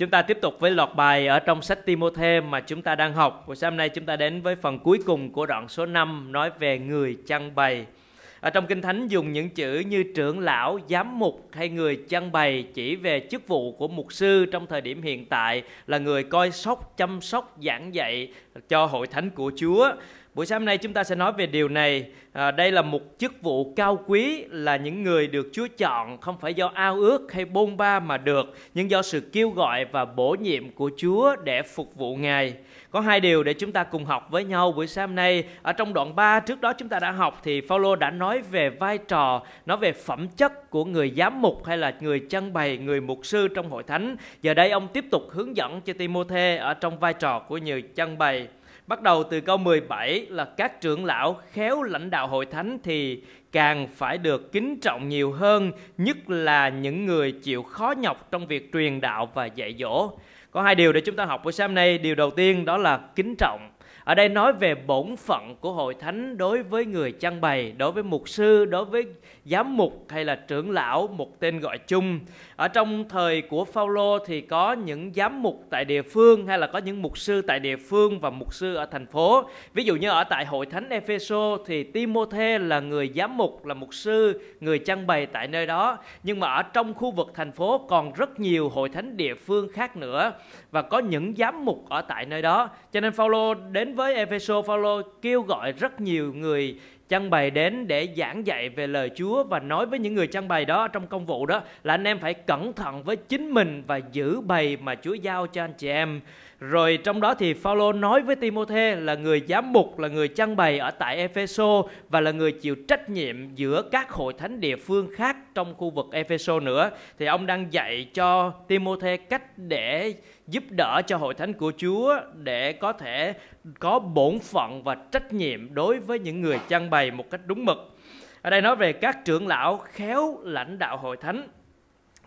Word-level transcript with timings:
Chúng 0.00 0.10
ta 0.10 0.22
tiếp 0.22 0.38
tục 0.40 0.60
với 0.60 0.70
loạt 0.70 0.94
bài 0.94 1.26
ở 1.26 1.38
trong 1.38 1.62
sách 1.62 1.86
Timôthê 1.86 2.40
mà 2.40 2.60
chúng 2.60 2.82
ta 2.82 2.94
đang 2.94 3.12
học. 3.12 3.44
Buổi 3.46 3.56
sáng 3.56 3.76
nay 3.76 3.88
chúng 3.88 4.04
ta 4.04 4.16
đến 4.16 4.42
với 4.42 4.56
phần 4.56 4.78
cuối 4.78 4.98
cùng 5.06 5.32
của 5.32 5.46
đoạn 5.46 5.68
số 5.68 5.86
5 5.86 6.32
nói 6.32 6.50
về 6.58 6.78
người 6.78 7.16
chăn 7.26 7.54
bày. 7.54 7.86
Ở 8.40 8.50
trong 8.50 8.66
Kinh 8.66 8.82
Thánh 8.82 9.08
dùng 9.08 9.32
những 9.32 9.50
chữ 9.50 9.78
như 9.78 10.04
trưởng 10.14 10.38
lão, 10.38 10.78
giám 10.88 11.18
mục 11.18 11.48
hay 11.52 11.68
người 11.68 11.96
chăn 12.08 12.32
bày 12.32 12.64
chỉ 12.74 12.96
về 12.96 13.26
chức 13.30 13.48
vụ 13.48 13.72
của 13.72 13.88
mục 13.88 14.12
sư 14.12 14.46
trong 14.52 14.66
thời 14.66 14.80
điểm 14.80 15.02
hiện 15.02 15.26
tại 15.26 15.62
là 15.86 15.98
người 15.98 16.24
coi 16.24 16.50
sóc, 16.50 16.94
chăm 16.96 17.20
sóc, 17.20 17.56
giảng 17.64 17.94
dạy 17.94 18.32
cho 18.68 18.86
hội 18.86 19.06
thánh 19.06 19.30
của 19.30 19.52
Chúa. 19.56 19.92
Buổi 20.34 20.46
sáng 20.46 20.60
hôm 20.60 20.66
nay 20.66 20.78
chúng 20.78 20.92
ta 20.92 21.04
sẽ 21.04 21.14
nói 21.14 21.32
về 21.32 21.46
điều 21.46 21.68
này. 21.68 22.06
À, 22.32 22.50
đây 22.50 22.72
là 22.72 22.82
một 22.82 23.00
chức 23.18 23.42
vụ 23.42 23.72
cao 23.76 24.04
quý 24.06 24.44
là 24.48 24.76
những 24.76 25.02
người 25.02 25.26
được 25.26 25.48
Chúa 25.52 25.66
chọn 25.78 26.20
không 26.20 26.38
phải 26.40 26.54
do 26.54 26.70
ao 26.74 26.94
ước 26.94 27.32
hay 27.32 27.44
bôn 27.44 27.76
ba 27.76 28.00
mà 28.00 28.18
được, 28.18 28.54
nhưng 28.74 28.90
do 28.90 29.02
sự 29.02 29.20
kêu 29.20 29.50
gọi 29.50 29.84
và 29.84 30.04
bổ 30.04 30.36
nhiệm 30.40 30.70
của 30.70 30.90
Chúa 30.96 31.36
để 31.44 31.62
phục 31.62 31.94
vụ 31.94 32.16
Ngài. 32.16 32.54
Có 32.90 33.00
hai 33.00 33.20
điều 33.20 33.42
để 33.42 33.54
chúng 33.54 33.72
ta 33.72 33.84
cùng 33.84 34.04
học 34.04 34.28
với 34.30 34.44
nhau 34.44 34.72
buổi 34.72 34.86
sáng 34.86 35.08
hôm 35.08 35.14
nay. 35.14 35.44
Ở 35.62 35.72
trong 35.72 35.94
đoạn 35.94 36.16
3 36.16 36.40
trước 36.40 36.60
đó 36.60 36.72
chúng 36.72 36.88
ta 36.88 36.98
đã 36.98 37.10
học 37.10 37.40
thì 37.42 37.60
Phaolô 37.60 37.96
đã 37.96 38.10
nói 38.10 38.42
về 38.50 38.70
vai 38.70 38.98
trò, 38.98 39.42
nói 39.66 39.76
về 39.76 39.92
phẩm 39.92 40.28
chất 40.36 40.70
của 40.70 40.84
người 40.84 41.12
giám 41.16 41.42
mục 41.42 41.64
hay 41.64 41.78
là 41.78 41.94
người 42.00 42.20
chân 42.20 42.52
bày, 42.52 42.76
người 42.78 43.00
mục 43.00 43.20
sư 43.22 43.48
trong 43.48 43.70
hội 43.70 43.82
thánh. 43.82 44.16
Giờ 44.42 44.54
đây 44.54 44.70
ông 44.70 44.88
tiếp 44.88 45.04
tục 45.10 45.22
hướng 45.30 45.56
dẫn 45.56 45.80
cho 45.80 45.92
Timôthê 45.92 46.56
ở 46.56 46.74
trong 46.74 46.98
vai 46.98 47.14
trò 47.14 47.38
của 47.38 47.56
người 47.56 47.82
chân 47.82 48.18
bày. 48.18 48.48
Bắt 48.90 49.02
đầu 49.02 49.22
từ 49.22 49.40
câu 49.40 49.56
17 49.56 50.26
là 50.28 50.44
các 50.44 50.80
trưởng 50.80 51.04
lão 51.04 51.40
khéo 51.52 51.82
lãnh 51.82 52.10
đạo 52.10 52.28
hội 52.28 52.46
thánh 52.46 52.78
thì 52.82 53.22
càng 53.52 53.88
phải 53.96 54.18
được 54.18 54.52
kính 54.52 54.80
trọng 54.80 55.08
nhiều 55.08 55.32
hơn, 55.32 55.72
nhất 55.98 56.16
là 56.30 56.68
những 56.68 57.06
người 57.06 57.32
chịu 57.32 57.62
khó 57.62 57.94
nhọc 57.98 58.28
trong 58.30 58.46
việc 58.46 58.70
truyền 58.72 59.00
đạo 59.00 59.28
và 59.34 59.46
dạy 59.46 59.76
dỗ. 59.78 60.12
Có 60.50 60.62
hai 60.62 60.74
điều 60.74 60.92
để 60.92 61.00
chúng 61.00 61.16
ta 61.16 61.24
học 61.24 61.44
buổi 61.44 61.52
sáng 61.52 61.74
nay. 61.74 61.98
Điều 61.98 62.14
đầu 62.14 62.30
tiên 62.30 62.64
đó 62.64 62.76
là 62.76 63.00
kính 63.16 63.34
trọng. 63.38 63.70
Ở 64.10 64.14
đây 64.14 64.28
nói 64.28 64.52
về 64.52 64.74
bổn 64.74 65.16
phận 65.16 65.56
của 65.60 65.72
hội 65.72 65.94
thánh 65.94 66.36
đối 66.36 66.62
với 66.62 66.86
người 66.86 67.12
chăn 67.12 67.40
bày, 67.40 67.72
đối 67.78 67.92
với 67.92 68.02
mục 68.02 68.28
sư, 68.28 68.64
đối 68.64 68.84
với 68.84 69.04
giám 69.44 69.76
mục 69.76 70.06
hay 70.08 70.24
là 70.24 70.34
trưởng 70.34 70.70
lão, 70.70 71.06
một 71.06 71.40
tên 71.40 71.60
gọi 71.60 71.78
chung. 71.78 72.20
Ở 72.56 72.68
trong 72.68 73.08
thời 73.08 73.42
của 73.42 73.64
Phaolô 73.64 74.18
thì 74.26 74.40
có 74.40 74.72
những 74.72 75.12
giám 75.14 75.42
mục 75.42 75.64
tại 75.70 75.84
địa 75.84 76.02
phương 76.02 76.46
hay 76.46 76.58
là 76.58 76.66
có 76.66 76.78
những 76.78 77.02
mục 77.02 77.18
sư 77.18 77.42
tại 77.42 77.60
địa 77.60 77.76
phương 77.76 78.20
và 78.20 78.30
mục 78.30 78.54
sư 78.54 78.74
ở 78.74 78.86
thành 78.86 79.06
phố. 79.06 79.48
Ví 79.74 79.84
dụ 79.84 79.96
như 79.96 80.08
ở 80.08 80.24
tại 80.24 80.46
hội 80.46 80.66
thánh 80.66 80.88
Epheso 80.88 81.58
thì 81.66 81.82
Timôthê 81.84 82.58
là 82.58 82.80
người 82.80 83.12
giám 83.16 83.36
mục, 83.36 83.66
là 83.66 83.74
mục 83.74 83.94
sư, 83.94 84.40
người 84.60 84.78
chăn 84.78 85.06
bày 85.06 85.26
tại 85.26 85.48
nơi 85.48 85.66
đó. 85.66 85.98
Nhưng 86.22 86.40
mà 86.40 86.52
ở 86.52 86.62
trong 86.62 86.94
khu 86.94 87.10
vực 87.10 87.30
thành 87.34 87.52
phố 87.52 87.78
còn 87.78 88.12
rất 88.12 88.40
nhiều 88.40 88.68
hội 88.68 88.88
thánh 88.88 89.16
địa 89.16 89.34
phương 89.34 89.68
khác 89.72 89.96
nữa 89.96 90.32
và 90.70 90.82
có 90.82 90.98
những 90.98 91.34
giám 91.36 91.64
mục 91.64 91.88
ở 91.88 92.00
tại 92.00 92.26
nơi 92.26 92.42
đó. 92.42 92.70
Cho 92.92 93.00
nên 93.00 93.12
Phaolô 93.12 93.54
đến 93.54 93.94
với 93.94 93.99
với 94.00 94.14
Epheso, 94.14 94.62
Phaolô 94.62 95.02
kêu 95.22 95.42
gọi 95.42 95.72
rất 95.72 96.00
nhiều 96.00 96.32
người 96.32 96.76
chăn 97.08 97.30
bày 97.30 97.50
đến 97.50 97.86
để 97.86 98.08
giảng 98.16 98.46
dạy 98.46 98.68
về 98.68 98.86
lời 98.86 99.10
Chúa 99.14 99.44
và 99.44 99.58
nói 99.58 99.86
với 99.86 99.98
những 99.98 100.14
người 100.14 100.26
chăn 100.26 100.48
bày 100.48 100.64
đó 100.64 100.88
trong 100.88 101.06
công 101.06 101.26
vụ 101.26 101.46
đó 101.46 101.62
là 101.84 101.94
anh 101.94 102.04
em 102.04 102.18
phải 102.18 102.34
cẩn 102.34 102.72
thận 102.72 103.02
với 103.02 103.16
chính 103.16 103.50
mình 103.50 103.82
và 103.86 104.00
giữ 104.12 104.40
bày 104.40 104.76
mà 104.76 104.94
Chúa 104.94 105.14
giao 105.14 105.46
cho 105.46 105.64
anh 105.64 105.72
chị 105.78 105.88
em. 105.88 106.20
Rồi 106.60 106.98
trong 107.04 107.20
đó 107.20 107.34
thì 107.34 107.54
Phaolô 107.54 107.92
nói 107.92 108.20
với 108.22 108.36
Timôthê 108.36 108.96
là 108.96 109.14
người 109.14 109.42
giám 109.48 109.72
mục, 109.72 109.98
là 109.98 110.08
người 110.08 110.28
chăn 110.28 110.56
bày 110.56 110.78
ở 110.78 110.90
tại 110.90 111.16
Epheso 111.16 111.82
và 112.08 112.20
là 112.20 112.30
người 112.30 112.52
chịu 112.52 112.76
trách 112.88 113.10
nhiệm 113.10 113.54
giữa 113.54 113.82
các 113.82 114.10
hội 114.10 114.32
thánh 114.38 114.60
địa 114.60 114.76
phương 114.76 115.08
khác 115.14 115.36
trong 115.54 115.74
khu 115.74 115.90
vực 115.90 116.06
Epheso 116.12 116.60
nữa. 116.60 116.90
Thì 117.18 117.26
ông 117.26 117.46
đang 117.46 117.72
dạy 117.72 118.08
cho 118.14 118.52
Timôthê 118.68 119.16
cách 119.16 119.58
để 119.58 120.14
giúp 120.46 120.64
đỡ 120.70 121.02
cho 121.06 121.16
hội 121.16 121.34
thánh 121.34 121.52
của 121.52 121.72
Chúa 121.76 122.20
để 122.34 122.72
có 122.72 122.92
thể 122.92 123.34
có 123.78 123.98
bổn 123.98 124.38
phận 124.38 124.82
và 124.84 124.96
trách 125.12 125.32
nhiệm 125.32 125.74
đối 125.74 125.98
với 125.98 126.18
những 126.18 126.40
người 126.40 126.58
chăn 126.68 126.90
bày 126.90 127.10
một 127.10 127.30
cách 127.30 127.40
đúng 127.46 127.64
mực. 127.64 127.96
Ở 128.42 128.50
đây 128.50 128.60
nói 128.60 128.76
về 128.76 128.92
các 128.92 129.24
trưởng 129.24 129.46
lão 129.46 129.78
khéo 129.78 130.38
lãnh 130.42 130.78
đạo 130.78 130.96
hội 130.96 131.16
thánh 131.16 131.48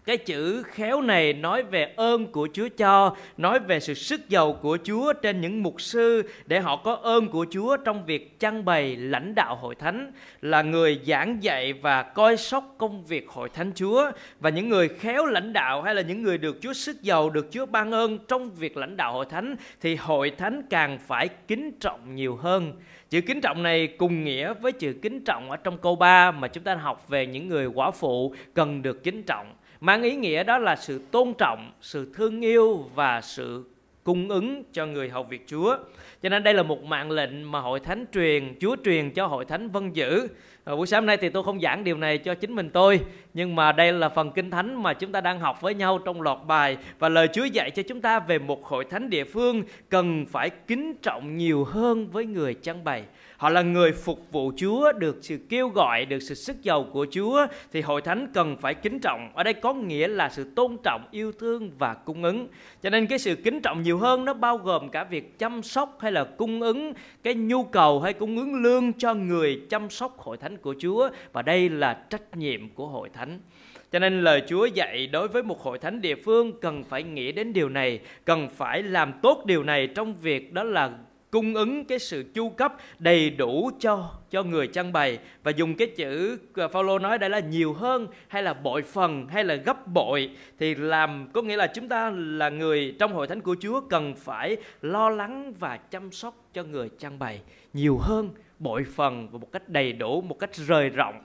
cái 0.05 0.17
chữ 0.17 0.63
khéo 0.63 1.01
này 1.01 1.33
nói 1.33 1.63
về 1.63 1.93
ơn 1.95 2.31
của 2.31 2.47
Chúa 2.53 2.67
cho, 2.77 3.15
nói 3.37 3.59
về 3.59 3.79
sự 3.79 3.93
sức 3.93 4.29
giàu 4.29 4.53
của 4.53 4.77
Chúa 4.83 5.13
trên 5.13 5.41
những 5.41 5.63
mục 5.63 5.81
sư 5.81 6.29
để 6.45 6.59
họ 6.59 6.75
có 6.75 6.93
ơn 6.93 7.27
của 7.27 7.45
Chúa 7.51 7.77
trong 7.77 8.05
việc 8.05 8.39
trang 8.39 8.65
bày 8.65 8.95
lãnh 8.95 9.35
đạo 9.35 9.55
hội 9.55 9.75
thánh, 9.75 10.11
là 10.41 10.61
người 10.61 11.01
giảng 11.07 11.43
dạy 11.43 11.73
và 11.73 12.03
coi 12.03 12.37
sóc 12.37 12.75
công 12.77 13.05
việc 13.05 13.29
hội 13.29 13.49
thánh 13.49 13.71
Chúa 13.75 14.11
và 14.39 14.49
những 14.49 14.69
người 14.69 14.87
khéo 14.87 15.25
lãnh 15.25 15.53
đạo 15.53 15.81
hay 15.81 15.95
là 15.95 16.01
những 16.01 16.21
người 16.21 16.37
được 16.37 16.57
Chúa 16.61 16.73
sức 16.73 17.01
giàu, 17.01 17.29
được 17.29 17.47
Chúa 17.51 17.65
ban 17.65 17.91
ơn 17.91 18.19
trong 18.27 18.51
việc 18.51 18.77
lãnh 18.77 18.97
đạo 18.97 19.13
hội 19.13 19.25
thánh 19.25 19.55
thì 19.81 19.95
hội 19.95 20.31
thánh 20.37 20.61
càng 20.69 20.97
phải 21.07 21.29
kính 21.47 21.71
trọng 21.79 22.15
nhiều 22.15 22.35
hơn. 22.35 22.73
Chữ 23.09 23.21
kính 23.21 23.41
trọng 23.41 23.63
này 23.63 23.87
cùng 23.87 24.23
nghĩa 24.23 24.53
với 24.53 24.71
chữ 24.71 24.95
kính 25.01 25.23
trọng 25.23 25.51
ở 25.51 25.57
trong 25.57 25.77
câu 25.77 25.95
3 25.95 26.31
mà 26.31 26.47
chúng 26.47 26.63
ta 26.63 26.75
học 26.75 27.09
về 27.09 27.25
những 27.25 27.47
người 27.47 27.65
quả 27.65 27.91
phụ 27.91 28.35
cần 28.53 28.81
được 28.81 29.03
kính 29.03 29.23
trọng 29.23 29.53
mang 29.83 30.03
ý 30.03 30.15
nghĩa 30.15 30.43
đó 30.43 30.57
là 30.57 30.75
sự 30.75 31.01
tôn 31.11 31.33
trọng 31.37 31.71
sự 31.81 32.11
thương 32.13 32.41
yêu 32.41 32.85
và 32.95 33.21
sự 33.21 33.63
cung 34.03 34.29
ứng 34.29 34.63
cho 34.73 34.85
người 34.85 35.09
hầu 35.09 35.23
việc 35.23 35.43
Chúa. 35.47 35.77
Cho 36.21 36.29
nên 36.29 36.43
đây 36.43 36.53
là 36.53 36.63
một 36.63 36.83
mạng 36.83 37.11
lệnh 37.11 37.51
mà 37.51 37.59
hội 37.59 37.79
thánh 37.79 38.05
truyền, 38.13 38.55
Chúa 38.59 38.75
truyền 38.85 39.11
cho 39.11 39.27
hội 39.27 39.45
thánh 39.45 39.69
vân 39.69 39.93
giữ. 39.93 40.27
À, 40.63 40.75
buổi 40.75 40.87
sáng 40.87 41.05
nay 41.05 41.17
thì 41.17 41.29
tôi 41.29 41.43
không 41.43 41.61
giảng 41.61 41.83
điều 41.83 41.97
này 41.97 42.17
cho 42.17 42.35
chính 42.35 42.55
mình 42.55 42.69
tôi, 42.69 42.99
nhưng 43.33 43.55
mà 43.55 43.71
đây 43.71 43.93
là 43.93 44.09
phần 44.09 44.31
kinh 44.31 44.51
thánh 44.51 44.83
mà 44.83 44.93
chúng 44.93 45.11
ta 45.11 45.21
đang 45.21 45.39
học 45.39 45.61
với 45.61 45.75
nhau 45.75 45.99
trong 46.05 46.21
loạt 46.21 46.37
bài 46.47 46.77
và 46.99 47.09
lời 47.09 47.27
Chúa 47.33 47.45
dạy 47.45 47.71
cho 47.71 47.83
chúng 47.83 48.01
ta 48.01 48.19
về 48.19 48.39
một 48.39 48.65
hội 48.65 48.85
thánh 48.85 49.09
địa 49.09 49.23
phương 49.23 49.63
cần 49.89 50.25
phải 50.25 50.49
kính 50.49 50.93
trọng 51.01 51.37
nhiều 51.37 51.63
hơn 51.63 52.07
với 52.07 52.25
người 52.25 52.53
trang 52.53 52.83
bày. 52.83 53.03
Họ 53.37 53.49
là 53.49 53.61
người 53.61 53.91
phục 53.91 54.31
vụ 54.31 54.51
Chúa, 54.57 54.91
được 54.91 55.17
sự 55.21 55.39
kêu 55.49 55.69
gọi, 55.69 56.05
được 56.05 56.19
sự 56.19 56.35
sức 56.35 56.63
giàu 56.63 56.85
của 56.91 57.05
Chúa 57.11 57.47
thì 57.71 57.81
hội 57.81 58.01
thánh 58.01 58.27
cần 58.33 58.57
phải 58.57 58.73
kính 58.73 58.99
trọng. 58.99 59.29
Ở 59.33 59.43
đây 59.43 59.53
có 59.53 59.73
nghĩa 59.73 60.07
là 60.07 60.29
sự 60.29 60.51
tôn 60.55 60.77
trọng, 60.83 61.01
yêu 61.11 61.31
thương 61.39 61.71
và 61.77 61.93
cung 61.93 62.23
ứng. 62.23 62.47
Cho 62.81 62.89
nên 62.89 63.07
cái 63.07 63.19
sự 63.19 63.35
kính 63.35 63.61
trọng 63.61 63.81
nhiều 63.81 63.97
hơn 63.97 64.25
nó 64.25 64.33
bao 64.33 64.57
gồm 64.57 64.89
cả 64.89 65.03
việc 65.03 65.39
chăm 65.39 65.63
sóc 65.63 65.97
hay 66.01 66.11
là 66.11 66.23
cung 66.23 66.61
ứng 66.61 66.93
cái 67.23 67.33
nhu 67.33 67.63
cầu 67.63 68.01
hay 68.01 68.13
cung 68.13 68.37
ứng 68.37 68.55
lương 68.55 68.93
cho 68.93 69.13
người 69.13 69.61
chăm 69.69 69.89
sóc 69.89 70.19
hội 70.19 70.37
thánh 70.37 70.57
của 70.57 70.75
Chúa 70.79 71.09
và 71.33 71.41
đây 71.41 71.69
là 71.69 71.93
trách 72.09 72.37
nhiệm 72.37 72.69
của 72.69 72.87
hội 72.87 73.09
thánh. 73.13 73.22
Cho 73.91 73.99
nên 73.99 74.21
lời 74.21 74.43
Chúa 74.47 74.65
dạy 74.65 75.07
đối 75.07 75.27
với 75.27 75.43
một 75.43 75.61
hội 75.61 75.79
thánh 75.79 76.01
địa 76.01 76.15
phương 76.15 76.59
cần 76.61 76.83
phải 76.83 77.03
nghĩ 77.03 77.31
đến 77.31 77.53
điều 77.53 77.69
này, 77.69 77.99
cần 78.25 78.49
phải 78.49 78.83
làm 78.83 79.13
tốt 79.21 79.43
điều 79.45 79.63
này 79.63 79.87
trong 79.87 80.15
việc 80.15 80.53
đó 80.53 80.63
là 80.63 80.91
cung 81.31 81.53
ứng 81.53 81.85
cái 81.85 81.99
sự 81.99 82.23
chu 82.33 82.49
cấp 82.49 82.73
đầy 82.99 83.29
đủ 83.29 83.71
cho 83.79 84.11
cho 84.29 84.43
người 84.43 84.67
trang 84.67 84.93
bày. 84.93 85.19
Và 85.43 85.51
dùng 85.51 85.75
cái 85.75 85.87
chữ 85.87 86.37
à, 86.55 86.67
Phaolô 86.67 86.99
nói 86.99 87.17
đây 87.17 87.29
là 87.29 87.39
nhiều 87.39 87.73
hơn 87.73 88.07
hay 88.27 88.43
là 88.43 88.53
bội 88.53 88.81
phần 88.81 89.27
hay 89.27 89.43
là 89.43 89.55
gấp 89.55 89.87
bội 89.87 90.29
thì 90.59 90.75
làm 90.75 91.27
có 91.33 91.41
nghĩa 91.41 91.57
là 91.57 91.67
chúng 91.67 91.87
ta 91.87 92.09
là 92.15 92.49
người 92.49 92.95
trong 92.99 93.13
hội 93.13 93.27
thánh 93.27 93.41
của 93.41 93.55
Chúa 93.59 93.81
cần 93.81 94.15
phải 94.15 94.57
lo 94.81 95.09
lắng 95.09 95.53
và 95.59 95.77
chăm 95.77 96.11
sóc 96.11 96.35
cho 96.53 96.63
người 96.63 96.89
trang 96.99 97.19
bày 97.19 97.41
nhiều 97.73 97.97
hơn 97.97 98.29
bội 98.59 98.85
phần 98.95 99.27
và 99.31 99.37
một 99.37 99.51
cách 99.51 99.69
đầy 99.69 99.93
đủ 99.93 100.21
một 100.21 100.39
cách 100.39 100.55
rời 100.55 100.89
rộng 100.89 101.15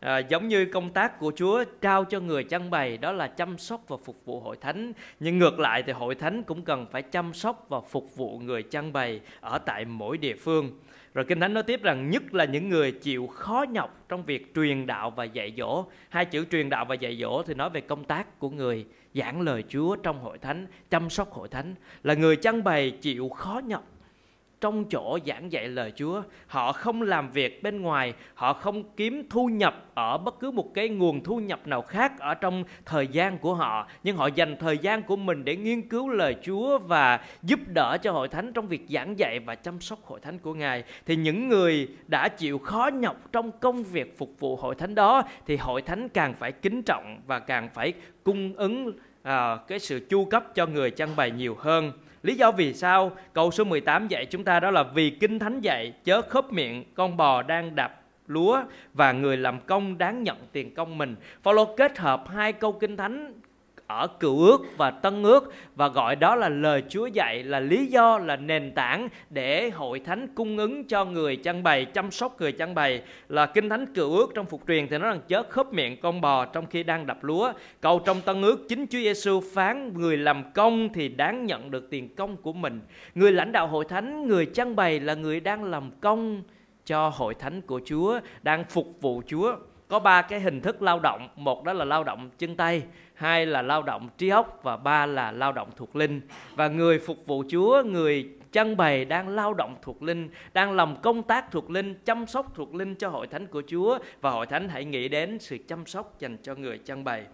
à, 0.00 0.18
giống 0.18 0.48
như 0.48 0.64
công 0.64 0.90
tác 0.90 1.18
của 1.18 1.32
Chúa 1.36 1.64
trao 1.80 2.04
cho 2.04 2.20
người 2.20 2.44
chăn 2.44 2.70
bày 2.70 2.98
đó 2.98 3.12
là 3.12 3.26
chăm 3.26 3.58
sóc 3.58 3.80
và 3.88 3.96
phục 4.04 4.24
vụ 4.24 4.40
hội 4.40 4.56
thánh 4.60 4.92
nhưng 5.20 5.38
ngược 5.38 5.58
lại 5.58 5.82
thì 5.82 5.92
hội 5.92 6.14
thánh 6.14 6.42
cũng 6.42 6.62
cần 6.62 6.86
phải 6.90 7.02
chăm 7.02 7.34
sóc 7.34 7.66
và 7.68 7.80
phục 7.80 8.16
vụ 8.16 8.38
người 8.38 8.62
chăn 8.62 8.92
bày 8.92 9.20
ở 9.40 9.58
tại 9.58 9.84
mỗi 9.84 10.18
địa 10.18 10.34
phương 10.34 10.70
rồi 11.14 11.24
Kinh 11.24 11.40
Thánh 11.40 11.54
nói 11.54 11.62
tiếp 11.62 11.82
rằng 11.82 12.10
nhất 12.10 12.34
là 12.34 12.44
những 12.44 12.68
người 12.68 12.92
chịu 12.92 13.26
khó 13.26 13.64
nhọc 13.70 14.04
trong 14.08 14.24
việc 14.24 14.54
truyền 14.54 14.86
đạo 14.86 15.10
và 15.10 15.24
dạy 15.24 15.54
dỗ. 15.58 15.84
Hai 16.08 16.24
chữ 16.24 16.44
truyền 16.50 16.68
đạo 16.68 16.84
và 16.84 16.94
dạy 16.94 17.18
dỗ 17.20 17.42
thì 17.42 17.54
nói 17.54 17.70
về 17.70 17.80
công 17.80 18.04
tác 18.04 18.38
của 18.38 18.50
người 18.50 18.86
giảng 19.14 19.40
lời 19.40 19.64
Chúa 19.68 19.96
trong 19.96 20.20
hội 20.20 20.38
thánh, 20.38 20.66
chăm 20.90 21.10
sóc 21.10 21.32
hội 21.32 21.48
thánh. 21.48 21.74
Là 22.02 22.14
người 22.14 22.36
chăn 22.36 22.64
bày 22.64 22.90
chịu 22.90 23.28
khó 23.28 23.60
nhọc 23.66 23.84
trong 24.60 24.84
chỗ 24.84 25.18
giảng 25.26 25.52
dạy 25.52 25.68
lời 25.68 25.92
Chúa. 25.96 26.22
Họ 26.46 26.72
không 26.72 27.02
làm 27.02 27.30
việc 27.30 27.62
bên 27.62 27.82
ngoài, 27.82 28.14
họ 28.34 28.52
không 28.52 28.82
kiếm 28.96 29.26
thu 29.30 29.46
nhập 29.46 29.84
ở 29.94 30.18
bất 30.18 30.40
cứ 30.40 30.50
một 30.50 30.74
cái 30.74 30.88
nguồn 30.88 31.24
thu 31.24 31.40
nhập 31.40 31.66
nào 31.66 31.82
khác 31.82 32.18
ở 32.18 32.34
trong 32.34 32.64
thời 32.84 33.06
gian 33.06 33.38
của 33.38 33.54
họ, 33.54 33.88
nhưng 34.02 34.16
họ 34.16 34.26
dành 34.26 34.56
thời 34.60 34.78
gian 34.78 35.02
của 35.02 35.16
mình 35.16 35.44
để 35.44 35.56
nghiên 35.56 35.88
cứu 35.88 36.08
lời 36.08 36.36
Chúa 36.42 36.78
và 36.78 37.20
giúp 37.42 37.60
đỡ 37.74 37.98
cho 38.02 38.12
hội 38.12 38.28
thánh 38.28 38.52
trong 38.52 38.66
việc 38.66 38.86
giảng 38.88 39.18
dạy 39.18 39.38
và 39.38 39.54
chăm 39.54 39.80
sóc 39.80 39.98
hội 40.04 40.20
thánh 40.20 40.38
của 40.38 40.54
Ngài. 40.54 40.84
Thì 41.06 41.16
những 41.16 41.48
người 41.48 41.88
đã 42.06 42.28
chịu 42.28 42.58
khó 42.58 42.90
nhọc 42.94 43.16
trong 43.32 43.50
công 43.60 43.82
việc 43.82 44.18
phục 44.18 44.30
vụ 44.38 44.56
hội 44.56 44.74
thánh 44.74 44.94
đó 44.94 45.22
thì 45.46 45.56
hội 45.56 45.82
thánh 45.82 46.08
càng 46.08 46.34
phải 46.34 46.52
kính 46.52 46.82
trọng 46.82 47.20
và 47.26 47.38
càng 47.38 47.68
phải 47.74 47.92
cung 48.24 48.52
ứng 48.56 48.92
à, 49.22 49.56
cái 49.68 49.78
sự 49.78 50.06
chu 50.10 50.24
cấp 50.24 50.54
cho 50.54 50.66
người 50.66 50.90
chăn 50.90 51.16
bày 51.16 51.30
nhiều 51.30 51.56
hơn. 51.58 51.92
Lý 52.22 52.34
do 52.34 52.52
vì 52.52 52.74
sao? 52.74 53.12
Câu 53.32 53.50
số 53.50 53.64
18 53.64 54.08
dạy 54.08 54.26
chúng 54.26 54.44
ta 54.44 54.60
đó 54.60 54.70
là 54.70 54.82
vì 54.82 55.10
Kinh 55.10 55.38
Thánh 55.38 55.60
dạy, 55.60 55.92
chớ 56.04 56.22
khớp 56.22 56.52
miệng, 56.52 56.84
con 56.94 57.16
bò 57.16 57.42
đang 57.42 57.74
đạp 57.74 58.00
lúa 58.26 58.62
và 58.94 59.12
người 59.12 59.36
làm 59.36 59.60
công 59.60 59.98
đáng 59.98 60.22
nhận 60.22 60.36
tiền 60.52 60.74
công 60.74 60.98
mình. 60.98 61.16
Phaolô 61.42 61.74
kết 61.76 61.98
hợp 61.98 62.28
hai 62.28 62.52
câu 62.52 62.72
Kinh 62.72 62.96
Thánh 62.96 63.32
ở 63.90 64.06
cựu 64.06 64.38
ước 64.38 64.60
và 64.76 64.90
tân 64.90 65.22
ước 65.22 65.52
và 65.74 65.88
gọi 65.88 66.16
đó 66.16 66.36
là 66.36 66.48
lời 66.48 66.82
Chúa 66.88 67.06
dạy 67.06 67.42
là 67.42 67.60
lý 67.60 67.86
do, 67.86 68.18
là 68.18 68.36
nền 68.36 68.72
tảng 68.74 69.08
để 69.30 69.70
hội 69.70 70.00
thánh 70.00 70.26
cung 70.34 70.58
ứng 70.58 70.84
cho 70.84 71.04
người 71.04 71.36
chăn 71.36 71.62
bày, 71.62 71.84
chăm 71.84 72.10
sóc 72.10 72.40
người 72.40 72.52
chăn 72.52 72.74
bày. 72.74 73.02
Là 73.28 73.46
kinh 73.46 73.68
thánh 73.68 73.94
cựu 73.94 74.16
ước 74.16 74.32
trong 74.34 74.46
phục 74.46 74.62
truyền 74.68 74.88
thì 74.88 74.98
nó 74.98 75.08
rằng 75.08 75.20
chớ 75.28 75.42
khớp 75.42 75.72
miệng 75.72 76.00
con 76.00 76.20
bò 76.20 76.44
trong 76.44 76.66
khi 76.66 76.82
đang 76.82 77.06
đập 77.06 77.24
lúa. 77.24 77.52
Câu 77.80 77.98
trong 77.98 78.20
tân 78.20 78.42
ước, 78.42 78.68
chính 78.68 78.86
Chúa 78.86 78.98
Giêsu 78.98 79.40
phán 79.54 79.92
người 79.94 80.16
làm 80.16 80.52
công 80.52 80.92
thì 80.92 81.08
đáng 81.08 81.46
nhận 81.46 81.70
được 81.70 81.90
tiền 81.90 82.14
công 82.14 82.36
của 82.36 82.52
mình. 82.52 82.80
Người 83.14 83.32
lãnh 83.32 83.52
đạo 83.52 83.66
hội 83.66 83.84
thánh, 83.84 84.28
người 84.28 84.46
chăn 84.46 84.76
bày 84.76 85.00
là 85.00 85.14
người 85.14 85.40
đang 85.40 85.64
làm 85.64 85.90
công 86.00 86.42
cho 86.86 87.08
hội 87.08 87.34
thánh 87.34 87.60
của 87.60 87.80
Chúa, 87.84 88.20
đang 88.42 88.64
phục 88.64 88.86
vụ 89.00 89.22
Chúa. 89.26 89.56
Có 89.88 89.98
ba 89.98 90.22
cái 90.22 90.40
hình 90.40 90.60
thức 90.60 90.82
lao 90.82 91.00
động, 91.00 91.28
một 91.36 91.64
đó 91.64 91.72
là 91.72 91.84
lao 91.84 92.04
động 92.04 92.30
chân 92.38 92.56
tay 92.56 92.82
hai 93.20 93.46
là 93.46 93.62
lao 93.62 93.82
động 93.82 94.08
trí 94.18 94.28
óc 94.28 94.60
và 94.62 94.76
ba 94.76 95.06
là 95.06 95.32
lao 95.32 95.52
động 95.52 95.68
thuộc 95.76 95.96
linh 95.96 96.20
và 96.54 96.68
người 96.68 96.98
phục 96.98 97.26
vụ 97.26 97.44
chúa 97.48 97.82
người 97.82 98.28
chân 98.52 98.76
bày 98.76 99.04
đang 99.04 99.28
lao 99.28 99.54
động 99.54 99.76
thuộc 99.82 100.02
linh 100.02 100.28
đang 100.52 100.72
làm 100.72 100.96
công 101.02 101.22
tác 101.22 101.50
thuộc 101.50 101.70
linh 101.70 101.94
chăm 102.04 102.26
sóc 102.26 102.54
thuộc 102.54 102.74
linh 102.74 102.94
cho 102.94 103.08
hội 103.08 103.26
thánh 103.26 103.46
của 103.46 103.62
chúa 103.66 103.98
và 104.20 104.30
hội 104.30 104.46
thánh 104.46 104.68
hãy 104.68 104.84
nghĩ 104.84 105.08
đến 105.08 105.38
sự 105.38 105.58
chăm 105.68 105.86
sóc 105.86 106.18
dành 106.18 106.36
cho 106.42 106.54
người 106.54 106.78
chân 106.78 107.04
bày 107.04 107.24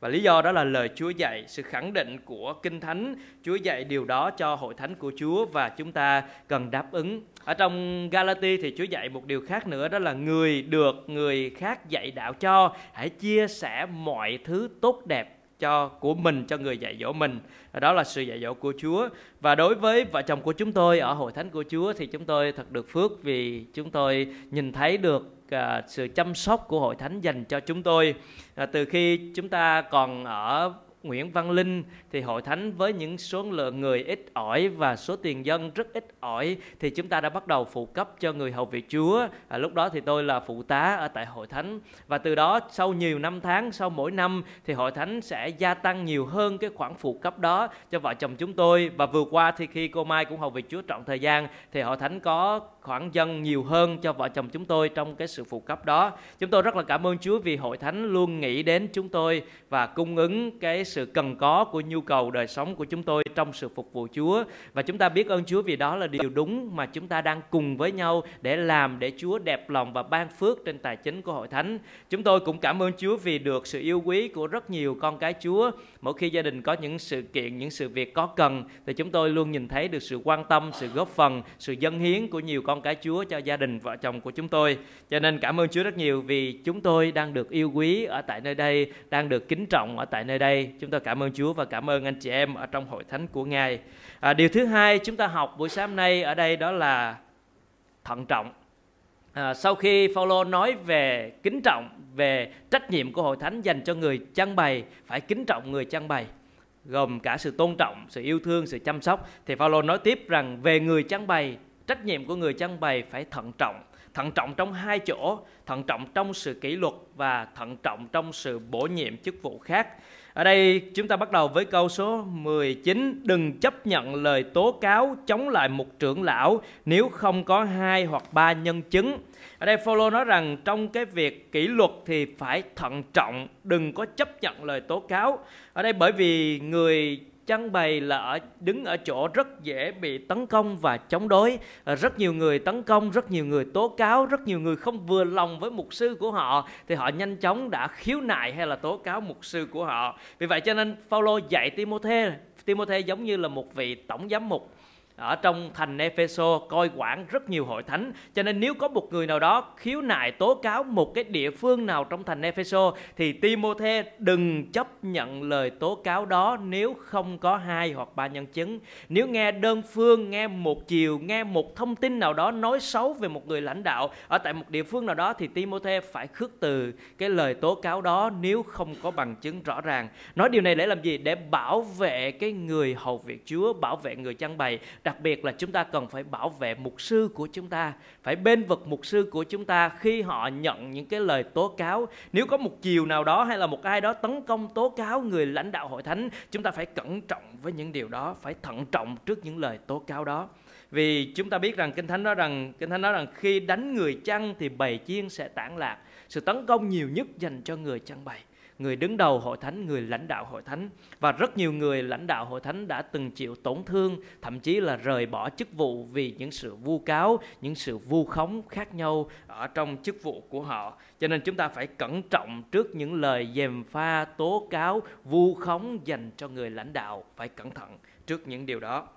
và 0.00 0.08
lý 0.08 0.22
do 0.22 0.42
đó 0.42 0.52
là 0.52 0.64
lời 0.64 0.90
Chúa 0.94 1.10
dạy, 1.10 1.44
sự 1.46 1.62
khẳng 1.62 1.92
định 1.92 2.18
của 2.24 2.54
Kinh 2.62 2.80
Thánh. 2.80 3.14
Chúa 3.42 3.54
dạy 3.54 3.84
điều 3.84 4.04
đó 4.04 4.30
cho 4.30 4.54
hội 4.54 4.74
thánh 4.74 4.94
của 4.94 5.12
Chúa 5.16 5.44
và 5.44 5.68
chúng 5.68 5.92
ta 5.92 6.22
cần 6.48 6.70
đáp 6.70 6.92
ứng. 6.92 7.22
Ở 7.44 7.54
trong 7.54 8.08
Galati 8.10 8.56
thì 8.56 8.74
Chúa 8.78 8.84
dạy 8.84 9.08
một 9.08 9.26
điều 9.26 9.40
khác 9.46 9.66
nữa 9.66 9.88
đó 9.88 9.98
là 9.98 10.12
người 10.12 10.62
được 10.62 11.04
người 11.06 11.50
khác 11.50 11.88
dạy 11.88 12.10
đạo 12.10 12.32
cho, 12.32 12.74
hãy 12.92 13.08
chia 13.08 13.48
sẻ 13.48 13.86
mọi 13.86 14.38
thứ 14.44 14.68
tốt 14.80 15.02
đẹp 15.06 15.35
cho 15.58 15.88
của 15.88 16.14
mình 16.14 16.44
cho 16.48 16.56
người 16.56 16.78
dạy 16.78 16.96
dỗ 17.00 17.12
mình. 17.12 17.40
Đó 17.80 17.92
là 17.92 18.04
sự 18.04 18.22
dạy 18.22 18.40
dỗ 18.40 18.54
của 18.54 18.72
Chúa. 18.78 19.08
Và 19.40 19.54
đối 19.54 19.74
với 19.74 20.04
vợ 20.04 20.22
chồng 20.22 20.40
của 20.40 20.52
chúng 20.52 20.72
tôi 20.72 20.98
ở 20.98 21.12
hội 21.12 21.32
thánh 21.32 21.50
của 21.50 21.64
Chúa 21.70 21.92
thì 21.92 22.06
chúng 22.06 22.24
tôi 22.24 22.52
thật 22.52 22.72
được 22.72 22.88
phước 22.88 23.22
vì 23.22 23.64
chúng 23.74 23.90
tôi 23.90 24.34
nhìn 24.50 24.72
thấy 24.72 24.96
được 24.96 25.22
uh, 25.54 25.58
sự 25.86 26.08
chăm 26.08 26.34
sóc 26.34 26.64
của 26.68 26.80
hội 26.80 26.96
thánh 26.96 27.20
dành 27.20 27.44
cho 27.44 27.60
chúng 27.60 27.82
tôi. 27.82 28.14
Uh, 28.62 28.68
từ 28.72 28.84
khi 28.84 29.32
chúng 29.34 29.48
ta 29.48 29.82
còn 29.82 30.24
ở 30.24 30.72
Nguyễn 31.06 31.30
Văn 31.30 31.50
Linh 31.50 31.84
thì 32.12 32.20
hội 32.20 32.42
thánh 32.42 32.72
với 32.72 32.92
những 32.92 33.18
số 33.18 33.42
lượng 33.42 33.80
người 33.80 34.02
ít 34.02 34.26
ỏi 34.34 34.68
và 34.68 34.96
số 34.96 35.16
tiền 35.16 35.46
dân 35.46 35.70
rất 35.74 35.92
ít 35.92 36.06
ỏi 36.20 36.56
thì 36.80 36.90
chúng 36.90 37.08
ta 37.08 37.20
đã 37.20 37.28
bắt 37.28 37.46
đầu 37.46 37.64
phụ 37.64 37.86
cấp 37.86 38.10
cho 38.20 38.32
người 38.32 38.52
hầu 38.52 38.64
việc 38.64 38.86
Chúa. 38.88 39.28
À, 39.48 39.58
lúc 39.58 39.74
đó 39.74 39.88
thì 39.88 40.00
tôi 40.00 40.24
là 40.24 40.40
phụ 40.40 40.62
tá 40.62 40.94
ở 40.94 41.08
tại 41.08 41.26
hội 41.26 41.46
thánh 41.46 41.80
và 42.06 42.18
từ 42.18 42.34
đó 42.34 42.60
sau 42.70 42.92
nhiều 42.92 43.18
năm 43.18 43.40
tháng 43.40 43.72
sau 43.72 43.90
mỗi 43.90 44.10
năm 44.10 44.42
thì 44.64 44.74
hội 44.74 44.90
thánh 44.90 45.20
sẽ 45.20 45.48
gia 45.48 45.74
tăng 45.74 46.04
nhiều 46.04 46.26
hơn 46.26 46.58
cái 46.58 46.70
khoản 46.74 46.94
phụ 46.94 47.18
cấp 47.22 47.38
đó 47.38 47.68
cho 47.90 47.98
vợ 47.98 48.14
chồng 48.14 48.36
chúng 48.36 48.52
tôi 48.52 48.90
và 48.96 49.06
vừa 49.06 49.24
qua 49.30 49.50
thì 49.50 49.66
khi 49.66 49.88
cô 49.88 50.04
Mai 50.04 50.24
cũng 50.24 50.40
hầu 50.40 50.50
việc 50.50 50.68
Chúa 50.68 50.82
trọn 50.88 51.04
thời 51.04 51.20
gian 51.20 51.48
thì 51.72 51.80
hội 51.80 51.96
thánh 51.96 52.20
có 52.20 52.60
khoản 52.86 53.10
dân 53.12 53.42
nhiều 53.42 53.62
hơn 53.62 53.98
cho 53.98 54.12
vợ 54.12 54.28
chồng 54.28 54.48
chúng 54.48 54.64
tôi 54.64 54.88
trong 54.88 55.16
cái 55.16 55.28
sự 55.28 55.44
phụ 55.44 55.60
cấp 55.60 55.84
đó. 55.84 56.12
Chúng 56.38 56.50
tôi 56.50 56.62
rất 56.62 56.76
là 56.76 56.82
cảm 56.82 57.06
ơn 57.06 57.18
Chúa 57.18 57.38
vì 57.38 57.56
hội 57.56 57.76
thánh 57.76 58.04
luôn 58.04 58.40
nghĩ 58.40 58.62
đến 58.62 58.88
chúng 58.92 59.08
tôi 59.08 59.42
và 59.68 59.86
cung 59.86 60.16
ứng 60.16 60.58
cái 60.58 60.84
sự 60.84 61.06
cần 61.06 61.36
có 61.36 61.64
của 61.64 61.80
nhu 61.80 62.00
cầu 62.00 62.30
đời 62.30 62.46
sống 62.46 62.74
của 62.74 62.84
chúng 62.84 63.02
tôi 63.02 63.24
trong 63.34 63.52
sự 63.52 63.68
phục 63.68 63.92
vụ 63.92 64.06
Chúa 64.12 64.44
và 64.72 64.82
chúng 64.82 64.98
ta 64.98 65.08
biết 65.08 65.28
ơn 65.28 65.44
Chúa 65.44 65.62
vì 65.62 65.76
đó 65.76 65.96
là 65.96 66.06
điều 66.06 66.30
đúng 66.34 66.76
mà 66.76 66.86
chúng 66.86 67.08
ta 67.08 67.20
đang 67.20 67.40
cùng 67.50 67.76
với 67.76 67.92
nhau 67.92 68.22
để 68.42 68.56
làm 68.56 68.98
để 68.98 69.12
Chúa 69.18 69.38
đẹp 69.38 69.70
lòng 69.70 69.92
và 69.92 70.02
ban 70.02 70.28
phước 70.28 70.64
trên 70.64 70.78
tài 70.78 70.96
chính 70.96 71.22
của 71.22 71.32
hội 71.32 71.48
thánh. 71.48 71.78
Chúng 72.10 72.22
tôi 72.22 72.40
cũng 72.40 72.58
cảm 72.58 72.82
ơn 72.82 72.92
Chúa 72.98 73.16
vì 73.16 73.38
được 73.38 73.66
sự 73.66 73.80
yêu 73.80 74.02
quý 74.04 74.28
của 74.28 74.46
rất 74.46 74.70
nhiều 74.70 74.96
con 75.00 75.18
cái 75.18 75.34
Chúa. 75.42 75.70
Mỗi 76.00 76.14
khi 76.14 76.30
gia 76.30 76.42
đình 76.42 76.62
có 76.62 76.76
những 76.80 76.98
sự 76.98 77.22
kiện, 77.22 77.58
những 77.58 77.70
sự 77.70 77.88
việc 77.88 78.14
có 78.14 78.26
cần 78.26 78.64
thì 78.86 78.94
chúng 78.94 79.10
tôi 79.10 79.30
luôn 79.30 79.50
nhìn 79.50 79.68
thấy 79.68 79.88
được 79.88 80.02
sự 80.02 80.20
quan 80.24 80.44
tâm, 80.44 80.70
sự 80.74 80.88
góp 80.88 81.08
phần, 81.08 81.42
sự 81.58 81.72
dân 81.72 81.98
hiến 81.98 82.28
của 82.28 82.40
nhiều 82.40 82.62
con 82.62 82.75
con 82.76 82.82
cái 82.82 82.96
Chúa 83.02 83.24
cho 83.24 83.38
gia 83.38 83.56
đình 83.56 83.78
vợ 83.78 83.96
chồng 83.96 84.20
của 84.20 84.30
chúng 84.30 84.48
tôi. 84.48 84.78
Cho 85.10 85.18
nên 85.18 85.38
cảm 85.38 85.60
ơn 85.60 85.68
Chúa 85.68 85.82
rất 85.82 85.96
nhiều 85.96 86.22
vì 86.22 86.52
chúng 86.64 86.80
tôi 86.80 87.12
đang 87.12 87.34
được 87.34 87.50
yêu 87.50 87.70
quý 87.74 88.04
ở 88.04 88.22
tại 88.22 88.40
nơi 88.40 88.54
đây, 88.54 88.92
đang 89.10 89.28
được 89.28 89.48
kính 89.48 89.66
trọng 89.66 89.98
ở 89.98 90.04
tại 90.04 90.24
nơi 90.24 90.38
đây. 90.38 90.72
Chúng 90.80 90.90
tôi 90.90 91.00
cảm 91.00 91.22
ơn 91.22 91.32
Chúa 91.32 91.52
và 91.52 91.64
cảm 91.64 91.90
ơn 91.90 92.04
anh 92.04 92.14
chị 92.20 92.30
em 92.30 92.54
ở 92.54 92.66
trong 92.66 92.86
hội 92.86 93.04
thánh 93.08 93.26
của 93.26 93.44
Ngài. 93.44 93.80
À, 94.20 94.32
điều 94.32 94.48
thứ 94.48 94.66
hai 94.66 94.98
chúng 94.98 95.16
ta 95.16 95.26
học 95.26 95.54
buổi 95.58 95.68
sáng 95.68 95.96
nay 95.96 96.22
ở 96.22 96.34
đây 96.34 96.56
đó 96.56 96.72
là 96.72 97.16
thận 98.04 98.26
trọng. 98.26 98.52
À, 99.32 99.54
sau 99.54 99.74
khi 99.74 100.08
Phaolô 100.14 100.44
nói 100.44 100.74
về 100.86 101.32
kính 101.42 101.60
trọng, 101.64 101.88
về 102.14 102.52
trách 102.70 102.90
nhiệm 102.90 103.12
của 103.12 103.22
hội 103.22 103.36
thánh 103.40 103.62
dành 103.62 103.80
cho 103.84 103.94
người 103.94 104.20
chăn 104.34 104.56
bày, 104.56 104.84
phải 105.06 105.20
kính 105.20 105.44
trọng 105.44 105.72
người 105.72 105.84
chăn 105.84 106.08
bày 106.08 106.26
gồm 106.88 107.20
cả 107.20 107.36
sự 107.38 107.50
tôn 107.50 107.76
trọng, 107.78 108.06
sự 108.08 108.22
yêu 108.22 108.40
thương, 108.44 108.66
sự 108.66 108.78
chăm 108.78 109.02
sóc 109.02 109.28
thì 109.46 109.54
Phaolô 109.54 109.82
nói 109.82 109.98
tiếp 109.98 110.28
rằng 110.28 110.62
về 110.62 110.80
người 110.80 111.02
chăn 111.02 111.26
bày, 111.26 111.56
trách 111.86 112.04
nhiệm 112.04 112.24
của 112.24 112.36
người 112.36 112.52
trang 112.52 112.80
bày 112.80 113.02
phải 113.02 113.24
thận 113.24 113.52
trọng, 113.58 113.82
thận 114.14 114.32
trọng 114.32 114.54
trong 114.54 114.72
hai 114.72 114.98
chỗ, 114.98 115.38
thận 115.66 115.82
trọng 115.82 116.06
trong 116.14 116.34
sự 116.34 116.54
kỷ 116.54 116.76
luật 116.76 116.94
và 117.16 117.46
thận 117.54 117.76
trọng 117.82 118.06
trong 118.12 118.32
sự 118.32 118.58
bổ 118.58 118.80
nhiệm 118.80 119.16
chức 119.16 119.42
vụ 119.42 119.58
khác. 119.58 119.88
Ở 120.32 120.44
đây 120.44 120.82
chúng 120.94 121.08
ta 121.08 121.16
bắt 121.16 121.30
đầu 121.30 121.48
với 121.48 121.64
câu 121.64 121.88
số 121.88 122.22
19 122.22 123.20
Đừng 123.24 123.58
chấp 123.58 123.86
nhận 123.86 124.14
lời 124.14 124.42
tố 124.42 124.72
cáo 124.80 125.16
chống 125.26 125.48
lại 125.48 125.68
một 125.68 125.98
trưởng 125.98 126.22
lão 126.22 126.60
nếu 126.84 127.08
không 127.08 127.44
có 127.44 127.64
hai 127.64 128.04
hoặc 128.04 128.22
ba 128.32 128.52
nhân 128.52 128.82
chứng. 128.82 129.18
Ở 129.58 129.66
đây 129.66 129.76
Phaolô 129.76 130.10
nói 130.10 130.24
rằng 130.24 130.56
trong 130.64 130.88
cái 130.88 131.04
việc 131.04 131.52
kỷ 131.52 131.68
luật 131.68 131.90
thì 132.06 132.24
phải 132.24 132.62
thận 132.76 133.02
trọng, 133.12 133.48
đừng 133.64 133.92
có 133.92 134.06
chấp 134.06 134.42
nhận 134.42 134.64
lời 134.64 134.80
tố 134.80 135.00
cáo. 135.00 135.38
Ở 135.72 135.82
đây 135.82 135.92
bởi 135.92 136.12
vì 136.12 136.60
người 136.60 137.20
chăn 137.46 137.72
bày 137.72 138.00
là 138.00 138.16
ở, 138.16 138.38
đứng 138.60 138.84
ở 138.84 138.96
chỗ 138.96 139.28
rất 139.34 139.62
dễ 139.62 139.92
bị 139.92 140.18
tấn 140.18 140.46
công 140.46 140.76
và 140.76 140.96
chống 140.96 141.28
đối. 141.28 141.58
Ờ, 141.84 141.94
rất 141.94 142.18
nhiều 142.18 142.32
người 142.32 142.58
tấn 142.58 142.82
công, 142.82 143.10
rất 143.10 143.30
nhiều 143.30 143.44
người 143.44 143.64
tố 143.74 143.88
cáo, 143.88 144.26
rất 144.26 144.46
nhiều 144.46 144.60
người 144.60 144.76
không 144.76 145.06
vừa 145.06 145.24
lòng 145.24 145.60
với 145.60 145.70
mục 145.70 145.94
sư 145.94 146.16
của 146.20 146.30
họ 146.30 146.68
thì 146.88 146.94
họ 146.94 147.08
nhanh 147.08 147.36
chóng 147.36 147.70
đã 147.70 147.88
khiếu 147.88 148.20
nại 148.20 148.52
hay 148.52 148.66
là 148.66 148.76
tố 148.76 148.96
cáo 148.96 149.20
mục 149.20 149.44
sư 149.44 149.68
của 149.70 149.84
họ. 149.84 150.18
Vì 150.38 150.46
vậy 150.46 150.60
cho 150.60 150.74
nên 150.74 150.96
Phaolô 151.08 151.38
dạy 151.48 151.70
Timôthê 151.70 152.32
Timôthê 152.64 152.98
giống 152.98 153.24
như 153.24 153.36
là 153.36 153.48
một 153.48 153.74
vị 153.74 153.94
tổng 153.94 154.28
giám 154.28 154.48
mục 154.48 154.70
ở 155.16 155.36
trong 155.36 155.70
thành 155.74 155.98
Epheso 155.98 156.58
coi 156.58 156.90
quản 156.96 157.26
rất 157.30 157.50
nhiều 157.50 157.64
hội 157.64 157.82
thánh, 157.82 158.12
cho 158.34 158.42
nên 158.42 158.60
nếu 158.60 158.74
có 158.74 158.88
một 158.88 159.12
người 159.12 159.26
nào 159.26 159.38
đó 159.38 159.72
khiếu 159.76 160.00
nại 160.00 160.32
tố 160.32 160.54
cáo 160.54 160.82
một 160.82 161.14
cái 161.14 161.24
địa 161.24 161.50
phương 161.50 161.86
nào 161.86 162.04
trong 162.04 162.24
thành 162.24 162.42
Epheso, 162.42 162.92
thì 163.16 163.32
Timôthê 163.32 164.04
đừng 164.18 164.70
chấp 164.72 165.04
nhận 165.04 165.42
lời 165.42 165.70
tố 165.70 165.94
cáo 165.94 166.26
đó 166.26 166.58
nếu 166.62 166.94
không 166.98 167.38
có 167.38 167.56
hai 167.56 167.92
hoặc 167.92 168.08
ba 168.16 168.26
nhân 168.26 168.46
chứng. 168.46 168.78
Nếu 169.08 169.28
nghe 169.28 169.52
đơn 169.52 169.82
phương, 169.92 170.30
nghe 170.30 170.46
một 170.46 170.88
chiều, 170.88 171.18
nghe 171.18 171.44
một 171.44 171.76
thông 171.76 171.96
tin 171.96 172.18
nào 172.18 172.34
đó 172.34 172.50
nói 172.50 172.80
xấu 172.80 173.14
về 173.14 173.28
một 173.28 173.46
người 173.46 173.60
lãnh 173.60 173.82
đạo 173.82 174.10
ở 174.28 174.38
tại 174.38 174.52
một 174.52 174.70
địa 174.70 174.82
phương 174.82 175.06
nào 175.06 175.14
đó, 175.14 175.32
thì 175.32 175.46
Timôthê 175.46 176.00
phải 176.00 176.26
khước 176.26 176.50
từ 176.60 176.92
cái 177.18 177.28
lời 177.28 177.54
tố 177.54 177.74
cáo 177.74 178.00
đó 178.00 178.30
nếu 178.40 178.62
không 178.62 178.94
có 179.02 179.10
bằng 179.10 179.36
chứng 179.36 179.62
rõ 179.62 179.80
ràng. 179.80 180.08
Nói 180.34 180.48
điều 180.48 180.62
này 180.62 180.74
để 180.74 180.86
làm 180.86 181.02
gì? 181.02 181.18
Để 181.18 181.34
bảo 181.34 181.80
vệ 181.80 182.30
cái 182.30 182.52
người 182.52 182.94
hầu 182.98 183.18
việc 183.18 183.42
Chúa, 183.46 183.72
bảo 183.72 183.96
vệ 183.96 184.16
người 184.16 184.34
chăn 184.34 184.58
bày 184.58 184.78
đặc 185.06 185.20
biệt 185.20 185.44
là 185.44 185.52
chúng 185.52 185.72
ta 185.72 185.84
cần 185.84 186.08
phải 186.08 186.22
bảo 186.22 186.48
vệ 186.48 186.74
mục 186.74 187.00
sư 187.00 187.28
của 187.34 187.48
chúng 187.52 187.68
ta, 187.68 187.92
phải 188.22 188.36
bên 188.36 188.64
vực 188.64 188.86
mục 188.86 189.06
sư 189.06 189.28
của 189.32 189.44
chúng 189.44 189.64
ta 189.64 189.88
khi 189.88 190.22
họ 190.22 190.48
nhận 190.48 190.90
những 190.90 191.06
cái 191.06 191.20
lời 191.20 191.42
tố 191.42 191.68
cáo. 191.68 192.08
Nếu 192.32 192.46
có 192.46 192.56
một 192.56 192.82
chiều 192.82 193.06
nào 193.06 193.24
đó 193.24 193.44
hay 193.44 193.58
là 193.58 193.66
một 193.66 193.82
ai 193.82 194.00
đó 194.00 194.12
tấn 194.12 194.42
công 194.42 194.68
tố 194.74 194.88
cáo 194.88 195.20
người 195.20 195.46
lãnh 195.46 195.72
đạo 195.72 195.88
hội 195.88 196.02
thánh, 196.02 196.28
chúng 196.50 196.62
ta 196.62 196.70
phải 196.70 196.86
cẩn 196.86 197.20
trọng 197.20 197.42
với 197.62 197.72
những 197.72 197.92
điều 197.92 198.08
đó, 198.08 198.36
phải 198.42 198.54
thận 198.62 198.86
trọng 198.86 199.16
trước 199.26 199.44
những 199.44 199.58
lời 199.58 199.78
tố 199.86 199.98
cáo 199.98 200.24
đó. 200.24 200.48
Vì 200.90 201.32
chúng 201.34 201.50
ta 201.50 201.58
biết 201.58 201.76
rằng 201.76 201.92
kinh 201.92 202.06
thánh 202.06 202.22
nói 202.22 202.34
rằng, 202.34 202.72
kinh 202.78 202.90
thánh 202.90 203.00
nói 203.00 203.12
rằng 203.12 203.26
khi 203.34 203.60
đánh 203.60 203.94
người 203.94 204.20
chăn 204.24 204.54
thì 204.58 204.68
bầy 204.68 205.00
chiên 205.06 205.28
sẽ 205.28 205.48
tản 205.48 205.76
lạc. 205.76 205.98
Sự 206.28 206.40
tấn 206.40 206.66
công 206.66 206.88
nhiều 206.88 207.08
nhất 207.08 207.26
dành 207.38 207.62
cho 207.64 207.76
người 207.76 207.98
chăn 207.98 208.24
bầy 208.24 208.38
người 208.78 208.96
đứng 208.96 209.16
đầu 209.16 209.38
hội 209.38 209.56
thánh, 209.60 209.86
người 209.86 210.00
lãnh 210.00 210.28
đạo 210.28 210.44
hội 210.44 210.62
thánh 210.62 210.90
và 211.20 211.32
rất 211.32 211.56
nhiều 211.56 211.72
người 211.72 212.02
lãnh 212.02 212.26
đạo 212.26 212.44
hội 212.44 212.60
thánh 212.60 212.88
đã 212.88 213.02
từng 213.02 213.30
chịu 213.30 213.54
tổn 213.54 213.84
thương, 213.86 214.20
thậm 214.42 214.60
chí 214.60 214.80
là 214.80 214.96
rời 214.96 215.26
bỏ 215.26 215.50
chức 215.50 215.72
vụ 215.72 216.04
vì 216.04 216.34
những 216.38 216.50
sự 216.50 216.74
vu 216.74 216.98
cáo, 216.98 217.38
những 217.60 217.74
sự 217.74 217.98
vu 217.98 218.24
khống 218.24 218.62
khác 218.68 218.94
nhau 218.94 219.30
ở 219.46 219.66
trong 219.66 219.96
chức 220.02 220.22
vụ 220.22 220.42
của 220.48 220.62
họ. 220.62 220.98
Cho 221.20 221.28
nên 221.28 221.40
chúng 221.40 221.56
ta 221.56 221.68
phải 221.68 221.86
cẩn 221.86 222.22
trọng 222.22 222.62
trước 222.72 222.94
những 222.94 223.14
lời 223.14 223.48
dèm 223.54 223.84
pha, 223.84 224.24
tố 224.24 224.66
cáo, 224.70 225.02
vu 225.24 225.54
khống 225.54 225.98
dành 226.04 226.30
cho 226.36 226.48
người 226.48 226.70
lãnh 226.70 226.92
đạo, 226.92 227.24
phải 227.36 227.48
cẩn 227.48 227.70
thận 227.70 227.98
trước 228.26 228.48
những 228.48 228.66
điều 228.66 228.80
đó. 228.80 229.08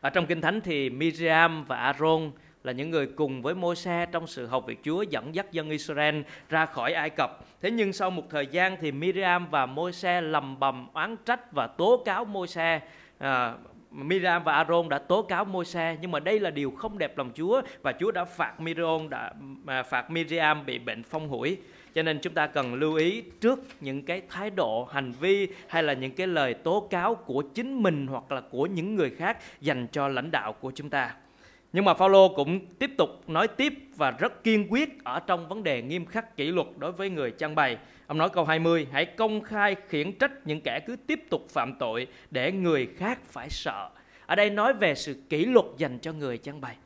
Ở 0.00 0.10
trong 0.10 0.26
Kinh 0.26 0.40
Thánh 0.40 0.60
thì 0.60 0.90
Miriam 0.90 1.64
và 1.64 1.76
Aaron 1.76 2.30
là 2.64 2.72
những 2.72 2.90
người 2.90 3.06
cùng 3.06 3.42
với 3.42 3.54
Môi-se 3.54 4.06
trong 4.12 4.26
sự 4.26 4.46
học 4.46 4.64
việc 4.66 4.78
Chúa 4.84 5.02
dẫn 5.02 5.34
dắt 5.34 5.52
dân 5.52 5.70
Israel 5.70 6.20
ra 6.48 6.66
khỏi 6.66 6.92
Ai 6.92 7.10
Cập. 7.10 7.44
Thế 7.60 7.70
nhưng 7.70 7.92
sau 7.92 8.10
một 8.10 8.22
thời 8.30 8.46
gian 8.46 8.76
thì 8.80 8.92
Miriam 8.92 9.46
và 9.50 9.66
Môi-se 9.66 10.20
lầm 10.20 10.60
bầm 10.60 10.86
oán 10.92 11.16
trách 11.24 11.52
và 11.52 11.66
tố 11.66 12.02
cáo 12.04 12.24
Môi-se 12.24 12.80
à, 13.18 13.54
Miriam 13.90 14.44
và 14.44 14.52
Aaron 14.52 14.88
đã 14.88 14.98
tố 14.98 15.22
cáo 15.22 15.44
Môi-se 15.44 15.96
nhưng 16.00 16.10
mà 16.10 16.20
đây 16.20 16.40
là 16.40 16.50
điều 16.50 16.70
không 16.70 16.98
đẹp 16.98 17.18
lòng 17.18 17.30
Chúa 17.34 17.62
và 17.82 17.92
Chúa 18.00 18.10
đã 18.10 18.24
phạt 18.24 18.60
Miriam 18.60 19.08
đã 19.08 19.32
à, 19.66 19.82
phạt 19.82 20.10
Miriam 20.10 20.66
bị 20.66 20.78
bệnh 20.78 21.02
phong 21.02 21.28
hủi. 21.28 21.56
cho 21.94 22.02
nên 22.02 22.18
chúng 22.22 22.34
ta 22.34 22.46
cần 22.46 22.74
lưu 22.74 22.94
ý 22.94 23.20
trước 23.40 23.60
những 23.80 24.02
cái 24.02 24.22
thái 24.28 24.50
độ 24.50 24.84
hành 24.84 25.12
vi 25.20 25.48
hay 25.68 25.82
là 25.82 25.92
những 25.92 26.14
cái 26.14 26.26
lời 26.26 26.54
tố 26.54 26.88
cáo 26.90 27.14
của 27.14 27.42
chính 27.42 27.82
mình 27.82 28.06
hoặc 28.06 28.32
là 28.32 28.40
của 28.40 28.66
những 28.66 28.94
người 28.94 29.10
khác 29.10 29.38
dành 29.60 29.86
cho 29.92 30.08
lãnh 30.08 30.30
đạo 30.30 30.52
của 30.52 30.72
chúng 30.74 30.90
ta 30.90 31.14
nhưng 31.72 31.84
mà 31.84 31.94
Phaolô 31.94 32.28
cũng 32.28 32.66
tiếp 32.78 32.90
tục 32.98 33.28
nói 33.28 33.48
tiếp 33.48 33.74
và 33.96 34.10
rất 34.10 34.44
kiên 34.44 34.66
quyết 34.72 35.04
ở 35.04 35.20
trong 35.20 35.48
vấn 35.48 35.62
đề 35.62 35.82
nghiêm 35.82 36.06
khắc 36.06 36.36
kỷ 36.36 36.46
luật 36.46 36.66
đối 36.78 36.92
với 36.92 37.10
người 37.10 37.30
trang 37.30 37.54
bày. 37.54 37.78
Ông 38.06 38.18
nói 38.18 38.28
câu 38.28 38.44
20, 38.44 38.86
hãy 38.92 39.04
công 39.04 39.42
khai 39.42 39.76
khiển 39.88 40.12
trách 40.12 40.32
những 40.44 40.60
kẻ 40.60 40.80
cứ 40.86 40.96
tiếp 41.06 41.20
tục 41.30 41.46
phạm 41.48 41.74
tội 41.78 42.06
để 42.30 42.52
người 42.52 42.88
khác 42.96 43.18
phải 43.24 43.50
sợ. 43.50 43.90
Ở 44.26 44.34
đây 44.34 44.50
nói 44.50 44.72
về 44.72 44.94
sự 44.94 45.16
kỷ 45.28 45.44
luật 45.44 45.66
dành 45.76 45.98
cho 45.98 46.12
người 46.12 46.38
trang 46.38 46.60
bày. 46.60 46.76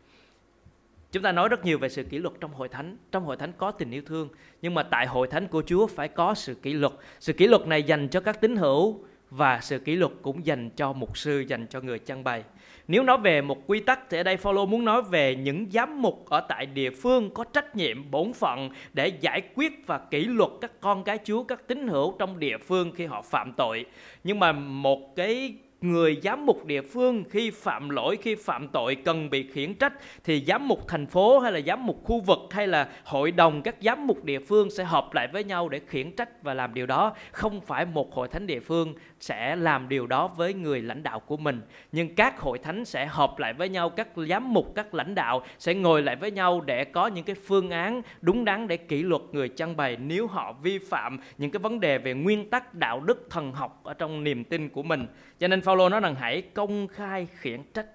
Chúng 1.13 1.23
ta 1.23 1.33
nói 1.33 1.49
rất 1.49 1.65
nhiều 1.65 1.79
về 1.79 1.89
sự 1.89 2.05
kỷ 2.05 2.19
luật 2.19 2.35
trong 2.41 2.53
hội 2.53 2.69
thánh. 2.69 2.97
Trong 3.13 3.25
hội 3.25 3.37
thánh 3.37 3.53
có 3.59 3.71
tình 3.71 3.91
yêu 3.91 4.03
thương, 4.07 4.29
nhưng 4.63 4.75
mà 4.75 4.83
tại 4.83 5.07
hội 5.07 5.27
thánh 5.27 5.49
của 5.49 5.63
Chúa 5.67 5.87
phải 5.87 6.09
có 6.09 6.35
sự 6.35 6.55
kỷ 6.55 6.73
luật. 6.73 6.93
Sự 7.21 7.33
kỷ 7.33 7.47
luật 7.47 7.67
này 7.67 7.83
dành 7.83 8.09
cho 8.09 8.21
các 8.21 8.41
tín 8.41 8.57
hữu 8.57 9.05
và 9.31 9.61
sự 9.63 9.79
kỷ 9.79 9.97
luật 9.97 10.13
cũng 10.23 10.47
dành 10.47 10.71
cho 10.71 10.93
mục 10.93 11.19
sư, 11.19 11.45
dành 11.49 11.67
cho 11.67 11.81
người 11.81 11.99
trang 11.99 12.25
bày. 12.25 12.45
Nếu 12.89 13.03
nói 13.03 13.19
về 13.19 13.41
một 13.41 13.59
quy 13.67 13.81
tắc 13.81 14.11
thì 14.11 14.17
ở 14.17 14.23
đây 14.23 14.37
Phaolô 14.37 14.67
muốn 14.67 14.85
nói 14.85 15.03
về 15.03 15.35
những 15.35 15.67
giám 15.71 16.03
mục 16.03 16.27
ở 16.31 16.41
tại 16.49 16.67
địa 16.67 16.91
phương 16.91 17.31
có 17.35 17.45
trách 17.45 17.77
nhiệm 17.77 18.11
bổn 18.11 18.33
phận 18.33 18.71
để 18.93 19.09
giải 19.09 19.43
quyết 19.55 19.87
và 19.87 19.99
kỷ 19.99 20.25
luật 20.25 20.51
các 20.61 20.81
con 20.81 21.05
cái 21.05 21.19
Chúa, 21.25 21.43
các 21.43 21.69
tín 21.69 21.89
hữu 21.89 22.17
trong 22.19 22.39
địa 22.39 22.59
phương 22.59 22.93
khi 22.95 23.07
họ 23.07 23.23
phạm 23.23 23.53
tội. 23.53 23.87
Nhưng 24.25 24.41
mà 24.41 24.53
một 24.53 25.17
cái 25.17 25.55
người 25.85 26.21
giám 26.23 26.47
mục 26.47 26.65
địa 26.65 26.83
phương 26.83 27.25
khi 27.31 27.51
phạm 27.51 27.91
lỗi, 27.91 28.17
khi 28.23 28.35
phạm 28.35 28.69
tội 28.69 28.95
cần 28.95 29.31
bị 29.31 29.51
khiển 29.53 29.75
trách, 29.75 29.93
thì 30.25 30.45
giám 30.47 30.69
mục 30.69 30.89
thành 30.89 31.07
phố 31.07 31.39
hay 31.39 31.53
là 31.53 31.61
giám 31.61 31.87
mục 31.87 32.01
khu 32.05 32.21
vực 32.21 32.39
hay 32.51 32.67
là 32.67 32.89
hội 33.05 33.31
đồng 33.31 33.63
các 33.63 33.77
giám 33.81 34.07
mục 34.07 34.25
địa 34.25 34.39
phương 34.39 34.71
sẽ 34.71 34.85
họp 34.85 35.15
lại 35.15 35.29
với 35.33 35.45
nhau 35.45 35.69
để 35.69 35.81
khiển 35.87 36.13
trách 36.17 36.43
và 36.43 36.55
làm 36.55 36.75
điều 36.75 36.87
đó. 36.87 37.15
Không 37.33 37.61
phải 37.61 37.87
một 37.87 38.15
hội 38.15 38.29
thánh 38.29 38.47
địa 38.47 38.61
phương 38.61 38.95
sẽ 39.21 39.57
làm 39.57 39.89
điều 39.89 40.07
đó 40.07 40.29
với 40.29 40.55
người 40.55 40.83
lãnh 40.83 41.03
đạo 41.03 41.21
của 41.21 41.37
mình, 41.37 41.61
nhưng 41.93 42.15
các 42.15 42.41
hội 42.41 42.59
thánh 42.59 42.85
sẽ 42.85 43.07
họp 43.07 43.39
lại 43.39 43.53
với 43.53 43.69
nhau, 43.69 43.91
các 43.91 44.09
giám 44.29 44.53
mục, 44.53 44.73
các 44.75 44.95
lãnh 44.95 45.15
đạo 45.15 45.43
sẽ 45.59 45.75
ngồi 45.75 46.03
lại 46.03 46.17
với 46.17 46.31
nhau 46.31 46.61
để 46.61 46.85
có 46.85 47.07
những 47.07 47.25
cái 47.25 47.37
phương 47.47 47.71
án 47.71 48.03
đúng 48.21 48.45
đắn 48.45 48.69
để 48.69 48.77
kỷ 48.77 49.03
luật 49.03 49.23
người 49.33 49.49
trang 49.49 49.77
bày. 49.77 49.97
Nếu 49.97 50.27
họ 50.27 50.53
vi 50.63 50.79
phạm 50.79 51.19
những 51.39 51.51
cái 51.51 51.61
vấn 51.61 51.81
đề 51.81 51.99
về 51.99 52.15
nguyên 52.15 52.51
tắc 52.51 52.75
đạo 52.75 53.01
đức 53.01 53.27
thần 53.31 53.53
học 53.53 53.81
ở 53.85 53.95
trong 53.95 54.25
niềm 54.25 54.45
tin 54.45 54.69
của 54.69 54.83
mình. 54.83 55.07
Cho 55.39 55.49
nên 55.49 55.61
Phaolô 55.75 55.89
nói 55.89 56.01
rằng 56.01 56.15
hãy 56.15 56.43
công 56.43 56.89
khai 56.89 57.27
khiển 57.41 57.63
trách 57.75 57.87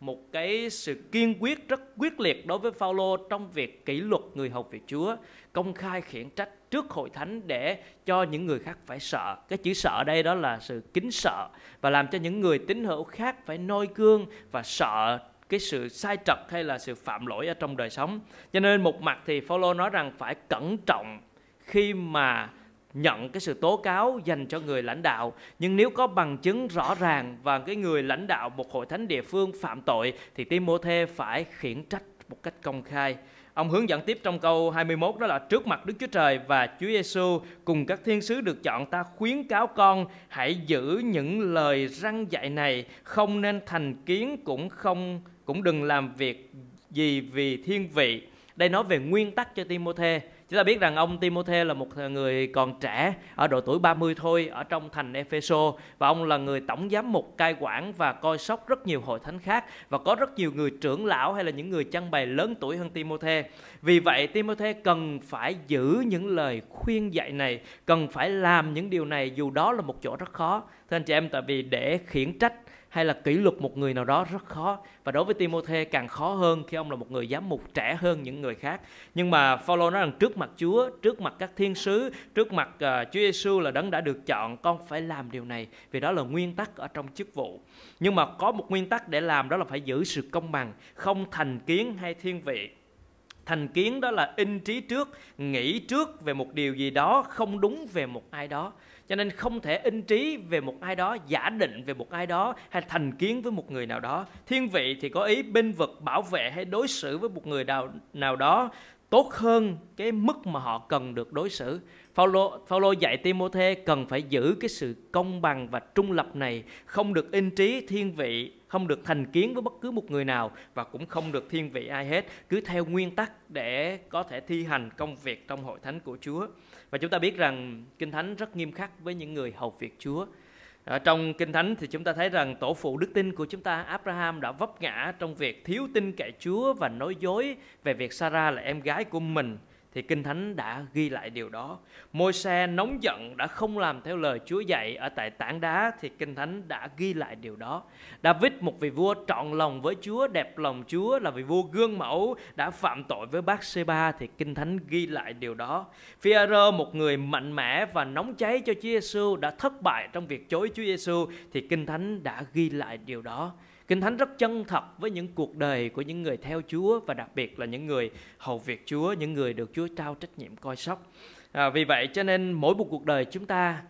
một 0.00 0.32
cái 0.32 0.70
sự 0.70 1.02
kiên 1.12 1.34
quyết 1.40 1.68
rất 1.68 1.80
quyết 1.96 2.20
liệt 2.20 2.46
đối 2.46 2.58
với 2.58 2.72
Phaolô 2.72 3.16
trong 3.16 3.50
việc 3.50 3.86
kỷ 3.86 4.00
luật 4.00 4.22
người 4.34 4.50
hầu 4.50 4.62
việc 4.62 4.82
Chúa, 4.86 5.16
công 5.52 5.74
khai 5.74 6.00
khiển 6.00 6.30
trách 6.30 6.70
trước 6.70 6.90
hội 6.90 7.10
thánh 7.10 7.46
để 7.46 7.82
cho 8.06 8.22
những 8.22 8.46
người 8.46 8.58
khác 8.58 8.78
phải 8.86 9.00
sợ. 9.00 9.36
Cái 9.48 9.58
chữ 9.58 9.74
sợ 9.74 10.04
đây 10.06 10.22
đó 10.22 10.34
là 10.34 10.58
sự 10.60 10.82
kính 10.94 11.10
sợ 11.10 11.48
và 11.80 11.90
làm 11.90 12.08
cho 12.08 12.18
những 12.18 12.40
người 12.40 12.58
tín 12.58 12.84
hữu 12.84 13.04
khác 13.04 13.46
phải 13.46 13.58
noi 13.58 13.88
gương 13.94 14.26
và 14.50 14.62
sợ 14.62 15.18
cái 15.48 15.60
sự 15.60 15.88
sai 15.88 16.16
trật 16.24 16.38
hay 16.48 16.64
là 16.64 16.78
sự 16.78 16.94
phạm 16.94 17.26
lỗi 17.26 17.46
ở 17.46 17.54
trong 17.54 17.76
đời 17.76 17.90
sống. 17.90 18.20
Cho 18.52 18.60
nên 18.60 18.82
một 18.82 19.02
mặt 19.02 19.18
thì 19.26 19.40
Phaolô 19.40 19.74
nói 19.74 19.90
rằng 19.90 20.12
phải 20.18 20.34
cẩn 20.48 20.76
trọng 20.86 21.20
khi 21.58 21.94
mà 21.94 22.50
nhận 22.94 23.28
cái 23.28 23.40
sự 23.40 23.54
tố 23.54 23.76
cáo 23.76 24.20
dành 24.24 24.46
cho 24.46 24.60
người 24.60 24.82
lãnh 24.82 25.02
đạo 25.02 25.32
nhưng 25.58 25.76
nếu 25.76 25.90
có 25.90 26.06
bằng 26.06 26.38
chứng 26.38 26.68
rõ 26.68 26.94
ràng 26.94 27.38
và 27.42 27.58
cái 27.58 27.76
người 27.76 28.02
lãnh 28.02 28.26
đạo 28.26 28.50
một 28.50 28.72
hội 28.72 28.86
thánh 28.86 29.08
địa 29.08 29.22
phương 29.22 29.52
phạm 29.60 29.82
tội, 29.82 30.12
thì 30.34 30.44
Timôthê 30.44 31.06
phải 31.06 31.44
khiển 31.44 31.82
trách 31.82 32.02
một 32.28 32.42
cách 32.42 32.54
công 32.62 32.82
khai. 32.82 33.16
Ông 33.54 33.70
hướng 33.70 33.88
dẫn 33.88 34.00
tiếp 34.06 34.18
trong 34.22 34.38
câu 34.38 34.70
21 34.70 35.14
đó 35.18 35.26
là 35.26 35.38
trước 35.38 35.66
mặt 35.66 35.86
Đức 35.86 35.94
Chúa 36.00 36.06
Trời 36.06 36.40
và 36.46 36.66
Chúa 36.66 36.86
Giêsu 36.86 37.40
cùng 37.64 37.86
các 37.86 38.00
thiên 38.04 38.22
sứ 38.22 38.40
được 38.40 38.62
chọn 38.62 38.86
ta 38.86 39.02
khuyến 39.02 39.48
cáo 39.48 39.66
con, 39.66 40.06
hãy 40.28 40.54
giữ 40.54 41.02
những 41.04 41.54
lời 41.54 41.88
răng 41.88 42.26
dạy 42.30 42.50
này, 42.50 42.86
không 43.02 43.40
nên 43.40 43.60
thành 43.66 43.94
kiến 44.06 44.36
cũng 44.44 44.68
không, 44.68 45.20
cũng 45.44 45.62
đừng 45.62 45.82
làm 45.82 46.14
việc 46.16 46.52
gì 46.90 47.20
vì 47.20 47.56
thiên 47.56 47.88
vị. 47.88 48.22
Đây 48.56 48.68
nói 48.68 48.84
về 48.84 48.98
nguyên 48.98 49.32
tắc 49.32 49.54
cho 49.54 49.64
Timôthê 49.64 50.20
Chúng 50.48 50.56
ta 50.56 50.62
biết 50.62 50.80
rằng 50.80 50.96
ông 50.96 51.18
Timôthê 51.18 51.64
là 51.64 51.74
một 51.74 51.96
người 51.96 52.46
còn 52.46 52.80
trẻ 52.80 53.14
ở 53.34 53.48
độ 53.48 53.60
tuổi 53.60 53.78
30 53.78 54.14
thôi 54.14 54.50
ở 54.52 54.64
trong 54.64 54.88
thành 54.92 55.12
Epheso 55.12 55.72
và 55.98 56.08
ông 56.08 56.24
là 56.24 56.36
người 56.36 56.60
tổng 56.60 56.88
giám 56.90 57.12
mục 57.12 57.34
cai 57.36 57.56
quản 57.60 57.92
và 57.92 58.12
coi 58.12 58.38
sóc 58.38 58.68
rất 58.68 58.86
nhiều 58.86 59.00
hội 59.00 59.18
thánh 59.24 59.38
khác 59.38 59.64
và 59.88 59.98
có 59.98 60.14
rất 60.14 60.38
nhiều 60.38 60.52
người 60.54 60.70
trưởng 60.70 61.06
lão 61.06 61.32
hay 61.32 61.44
là 61.44 61.50
những 61.50 61.70
người 61.70 61.84
chăn 61.84 62.10
bày 62.10 62.26
lớn 62.26 62.54
tuổi 62.60 62.76
hơn 62.76 62.90
Timôthê. 62.90 63.44
Vì 63.82 63.98
vậy 63.98 64.26
Timôthê 64.26 64.72
cần 64.72 65.20
phải 65.20 65.56
giữ 65.66 66.04
những 66.06 66.28
lời 66.28 66.62
khuyên 66.68 67.14
dạy 67.14 67.32
này, 67.32 67.60
cần 67.84 68.08
phải 68.08 68.30
làm 68.30 68.74
những 68.74 68.90
điều 68.90 69.04
này 69.04 69.30
dù 69.30 69.50
đó 69.50 69.72
là 69.72 69.82
một 69.82 70.02
chỗ 70.02 70.16
rất 70.16 70.32
khó. 70.32 70.62
Thưa 70.90 70.96
anh 70.96 71.04
chị 71.04 71.14
em 71.14 71.28
tại 71.28 71.42
vì 71.46 71.62
để 71.62 71.98
khiển 72.06 72.38
trách 72.38 72.54
hay 72.94 73.04
là 73.04 73.12
kỷ 73.12 73.34
luật 73.34 73.54
một 73.60 73.78
người 73.78 73.94
nào 73.94 74.04
đó 74.04 74.26
rất 74.32 74.44
khó. 74.44 74.78
Và 75.04 75.12
đối 75.12 75.24
với 75.24 75.34
Timôthê 75.34 75.84
càng 75.84 76.08
khó 76.08 76.34
hơn 76.34 76.62
khi 76.68 76.76
ông 76.76 76.90
là 76.90 76.96
một 76.96 77.10
người 77.10 77.26
giám 77.26 77.48
mục 77.48 77.74
trẻ 77.74 77.96
hơn 78.00 78.22
những 78.22 78.40
người 78.40 78.54
khác. 78.54 78.80
Nhưng 79.14 79.30
mà 79.30 79.56
Phaolô 79.56 79.90
nói 79.90 80.00
rằng 80.00 80.12
trước 80.18 80.36
mặt 80.36 80.50
Chúa 80.56 80.90
trước 81.02 81.20
mặt 81.20 81.34
các 81.38 81.50
thiên 81.56 81.74
sứ 81.74 82.12
trước 82.34 82.52
mặt 82.52 82.68
uh, 82.68 82.80
Chúa 83.12 83.20
Giêsu 83.20 83.60
là 83.60 83.70
đấng 83.70 83.90
đã 83.90 84.00
được 84.00 84.26
chọn 84.26 84.56
con 84.56 84.78
phải 84.88 85.00
làm 85.00 85.30
điều 85.30 85.44
này. 85.44 85.66
Vì 85.90 86.00
đó 86.00 86.12
là 86.12 86.22
nguyên 86.22 86.54
tắc 86.54 86.76
ở 86.76 86.88
trong 86.88 87.06
chức 87.14 87.34
vụ. 87.34 87.60
Nhưng 88.00 88.14
mà 88.14 88.26
có 88.26 88.52
một 88.52 88.70
nguyên 88.70 88.88
tắc 88.88 89.08
để 89.08 89.20
làm 89.20 89.48
đó 89.48 89.56
là 89.56 89.64
phải 89.64 89.80
giữ 89.80 90.04
sự 90.04 90.28
công 90.30 90.52
bằng 90.52 90.72
không 90.94 91.24
thành 91.30 91.58
kiến 91.66 91.96
hay 91.96 92.14
thiên 92.14 92.40
vị. 92.40 92.70
Thành 93.46 93.68
kiến 93.68 94.00
đó 94.00 94.10
là 94.10 94.32
in 94.36 94.60
trí 94.60 94.80
trước 94.80 95.08
nghĩ 95.38 95.78
trước 95.78 96.22
về 96.22 96.34
một 96.34 96.54
điều 96.54 96.74
gì 96.74 96.90
đó 96.90 97.24
không 97.28 97.60
đúng 97.60 97.86
về 97.92 98.06
một 98.06 98.30
ai 98.30 98.48
đó 98.48 98.72
cho 99.08 99.16
nên 99.16 99.30
không 99.30 99.60
thể 99.60 99.76
in 99.76 100.02
trí 100.02 100.36
về 100.36 100.60
một 100.60 100.80
ai 100.80 100.96
đó, 100.96 101.16
giả 101.26 101.50
định 101.50 101.84
về 101.86 101.94
một 101.94 102.10
ai 102.10 102.26
đó, 102.26 102.54
hay 102.70 102.82
thành 102.88 103.12
kiến 103.12 103.42
với 103.42 103.52
một 103.52 103.70
người 103.70 103.86
nào 103.86 104.00
đó. 104.00 104.26
Thiên 104.46 104.68
vị 104.68 104.96
thì 105.00 105.08
có 105.08 105.24
ý 105.24 105.42
binh 105.42 105.72
vực 105.72 105.98
bảo 106.00 106.22
vệ 106.22 106.50
hay 106.50 106.64
đối 106.64 106.88
xử 106.88 107.18
với 107.18 107.30
một 107.30 107.46
người 107.46 107.64
nào 107.64 107.92
nào 108.12 108.36
đó 108.36 108.70
tốt 109.10 109.32
hơn 109.32 109.76
cái 109.96 110.12
mức 110.12 110.46
mà 110.46 110.60
họ 110.60 110.78
cần 110.78 111.14
được 111.14 111.32
đối 111.32 111.50
xử. 111.50 111.80
Phaolô 112.14 112.58
Phaolô 112.66 112.92
dạy 112.92 113.16
Timôthê 113.16 113.74
cần 113.74 114.06
phải 114.06 114.22
giữ 114.22 114.56
cái 114.60 114.68
sự 114.68 114.94
công 115.12 115.42
bằng 115.42 115.68
và 115.68 115.80
trung 115.94 116.12
lập 116.12 116.36
này, 116.36 116.64
không 116.86 117.14
được 117.14 117.32
in 117.32 117.50
trí 117.50 117.86
thiên 117.86 118.12
vị, 118.12 118.52
không 118.68 118.88
được 118.88 119.00
thành 119.04 119.26
kiến 119.26 119.54
với 119.54 119.62
bất 119.62 119.72
cứ 119.80 119.90
một 119.90 120.10
người 120.10 120.24
nào 120.24 120.50
và 120.74 120.84
cũng 120.84 121.06
không 121.06 121.32
được 121.32 121.50
thiên 121.50 121.70
vị 121.70 121.86
ai 121.86 122.06
hết, 122.06 122.26
cứ 122.48 122.60
theo 122.60 122.84
nguyên 122.84 123.14
tắc 123.14 123.50
để 123.50 123.96
có 124.08 124.22
thể 124.22 124.40
thi 124.40 124.64
hành 124.64 124.90
công 124.96 125.16
việc 125.16 125.48
trong 125.48 125.62
hội 125.62 125.78
thánh 125.82 126.00
của 126.00 126.18
Chúa. 126.20 126.46
Và 126.90 126.98
chúng 126.98 127.10
ta 127.10 127.18
biết 127.18 127.36
rằng 127.36 127.84
Kinh 127.98 128.10
Thánh 128.10 128.34
rất 128.34 128.56
nghiêm 128.56 128.72
khắc 128.72 129.00
với 129.00 129.14
những 129.14 129.34
người 129.34 129.52
hầu 129.56 129.74
việc 129.78 129.96
Chúa. 129.98 130.26
Ở 130.84 130.98
trong 130.98 131.34
Kinh 131.34 131.52
Thánh 131.52 131.74
thì 131.76 131.86
chúng 131.86 132.04
ta 132.04 132.12
thấy 132.12 132.28
rằng 132.28 132.56
tổ 132.56 132.74
phụ 132.74 132.96
đức 132.96 133.10
tin 133.14 133.34
của 133.34 133.44
chúng 133.44 133.60
ta 133.60 133.82
Abraham 133.82 134.40
đã 134.40 134.52
vấp 134.52 134.82
ngã 134.82 135.12
trong 135.18 135.34
việc 135.34 135.64
thiếu 135.64 135.88
tin 135.94 136.12
cậy 136.12 136.32
Chúa 136.38 136.74
và 136.74 136.88
nói 136.88 137.16
dối 137.20 137.56
về 137.84 137.94
việc 137.94 138.12
Sarah 138.12 138.54
là 138.54 138.62
em 138.62 138.80
gái 138.80 139.04
của 139.04 139.20
mình 139.20 139.58
thì 139.94 140.02
Kinh 140.02 140.22
Thánh 140.22 140.56
đã 140.56 140.84
ghi 140.94 141.08
lại 141.08 141.30
điều 141.30 141.48
đó. 141.48 141.78
Môi 142.12 142.32
xe 142.32 142.66
nóng 142.66 143.02
giận 143.02 143.36
đã 143.36 143.46
không 143.46 143.78
làm 143.78 144.00
theo 144.04 144.16
lời 144.16 144.40
Chúa 144.46 144.60
dạy 144.60 144.96
ở 144.96 145.08
tại 145.08 145.30
tảng 145.30 145.60
đá 145.60 145.92
thì 146.00 146.08
Kinh 146.18 146.34
Thánh 146.34 146.68
đã 146.68 146.88
ghi 146.96 147.14
lại 147.14 147.36
điều 147.36 147.56
đó. 147.56 147.82
David 148.22 148.52
một 148.60 148.80
vị 148.80 148.90
vua 148.90 149.14
trọn 149.28 149.52
lòng 149.58 149.82
với 149.82 149.94
Chúa, 150.00 150.26
đẹp 150.26 150.58
lòng 150.58 150.84
Chúa 150.86 151.18
là 151.18 151.30
vị 151.30 151.42
vua 151.42 151.62
gương 151.62 151.98
mẫu 151.98 152.34
đã 152.54 152.70
phạm 152.70 153.04
tội 153.04 153.26
với 153.26 153.42
bác 153.42 153.64
Seba 153.64 154.12
thì 154.12 154.28
Kinh 154.38 154.54
Thánh 154.54 154.78
ghi 154.88 155.06
lại 155.06 155.32
điều 155.32 155.54
đó. 155.54 155.86
phi 156.20 156.32
một 156.74 156.94
người 156.94 157.16
mạnh 157.16 157.56
mẽ 157.56 157.86
và 157.86 158.04
nóng 158.04 158.34
cháy 158.34 158.60
cho 158.60 158.72
Chúa 158.74 158.80
Giêsu 158.80 159.36
đã 159.36 159.50
thất 159.50 159.82
bại 159.82 160.08
trong 160.12 160.26
việc 160.26 160.48
chối 160.48 160.70
Chúa 160.74 160.82
Giêsu 160.82 161.26
thì 161.52 161.60
Kinh 161.60 161.86
Thánh 161.86 162.22
đã 162.22 162.44
ghi 162.52 162.70
lại 162.70 162.98
điều 162.98 163.22
đó. 163.22 163.52
Kinh 163.88 164.00
Thánh 164.00 164.16
rất 164.16 164.38
chân 164.38 164.64
thật 164.64 164.98
với 164.98 165.10
những 165.10 165.28
cuộc 165.34 165.56
đời 165.56 165.88
của 165.88 166.02
những 166.02 166.22
người 166.22 166.36
theo 166.36 166.60
Chúa 166.68 167.00
và 167.00 167.14
đặc 167.14 167.30
biệt 167.34 167.58
là 167.58 167.66
những 167.66 167.86
người 167.86 168.10
hầu 168.38 168.58
việc 168.58 168.82
Chúa, 168.86 169.12
những 169.12 169.34
người 169.34 169.52
được 169.52 169.70
Chúa 169.74 169.88
trao 169.96 170.14
trách 170.14 170.38
nhiệm 170.38 170.56
coi 170.56 170.76
sóc. 170.76 171.12
À, 171.52 171.70
vì 171.70 171.84
vậy 171.84 172.08
cho 172.12 172.22
nên 172.22 172.52
mỗi 172.52 172.74
một 172.74 172.86
cuộc 172.90 173.04
đời 173.04 173.24
chúng 173.24 173.46
ta 173.46 173.82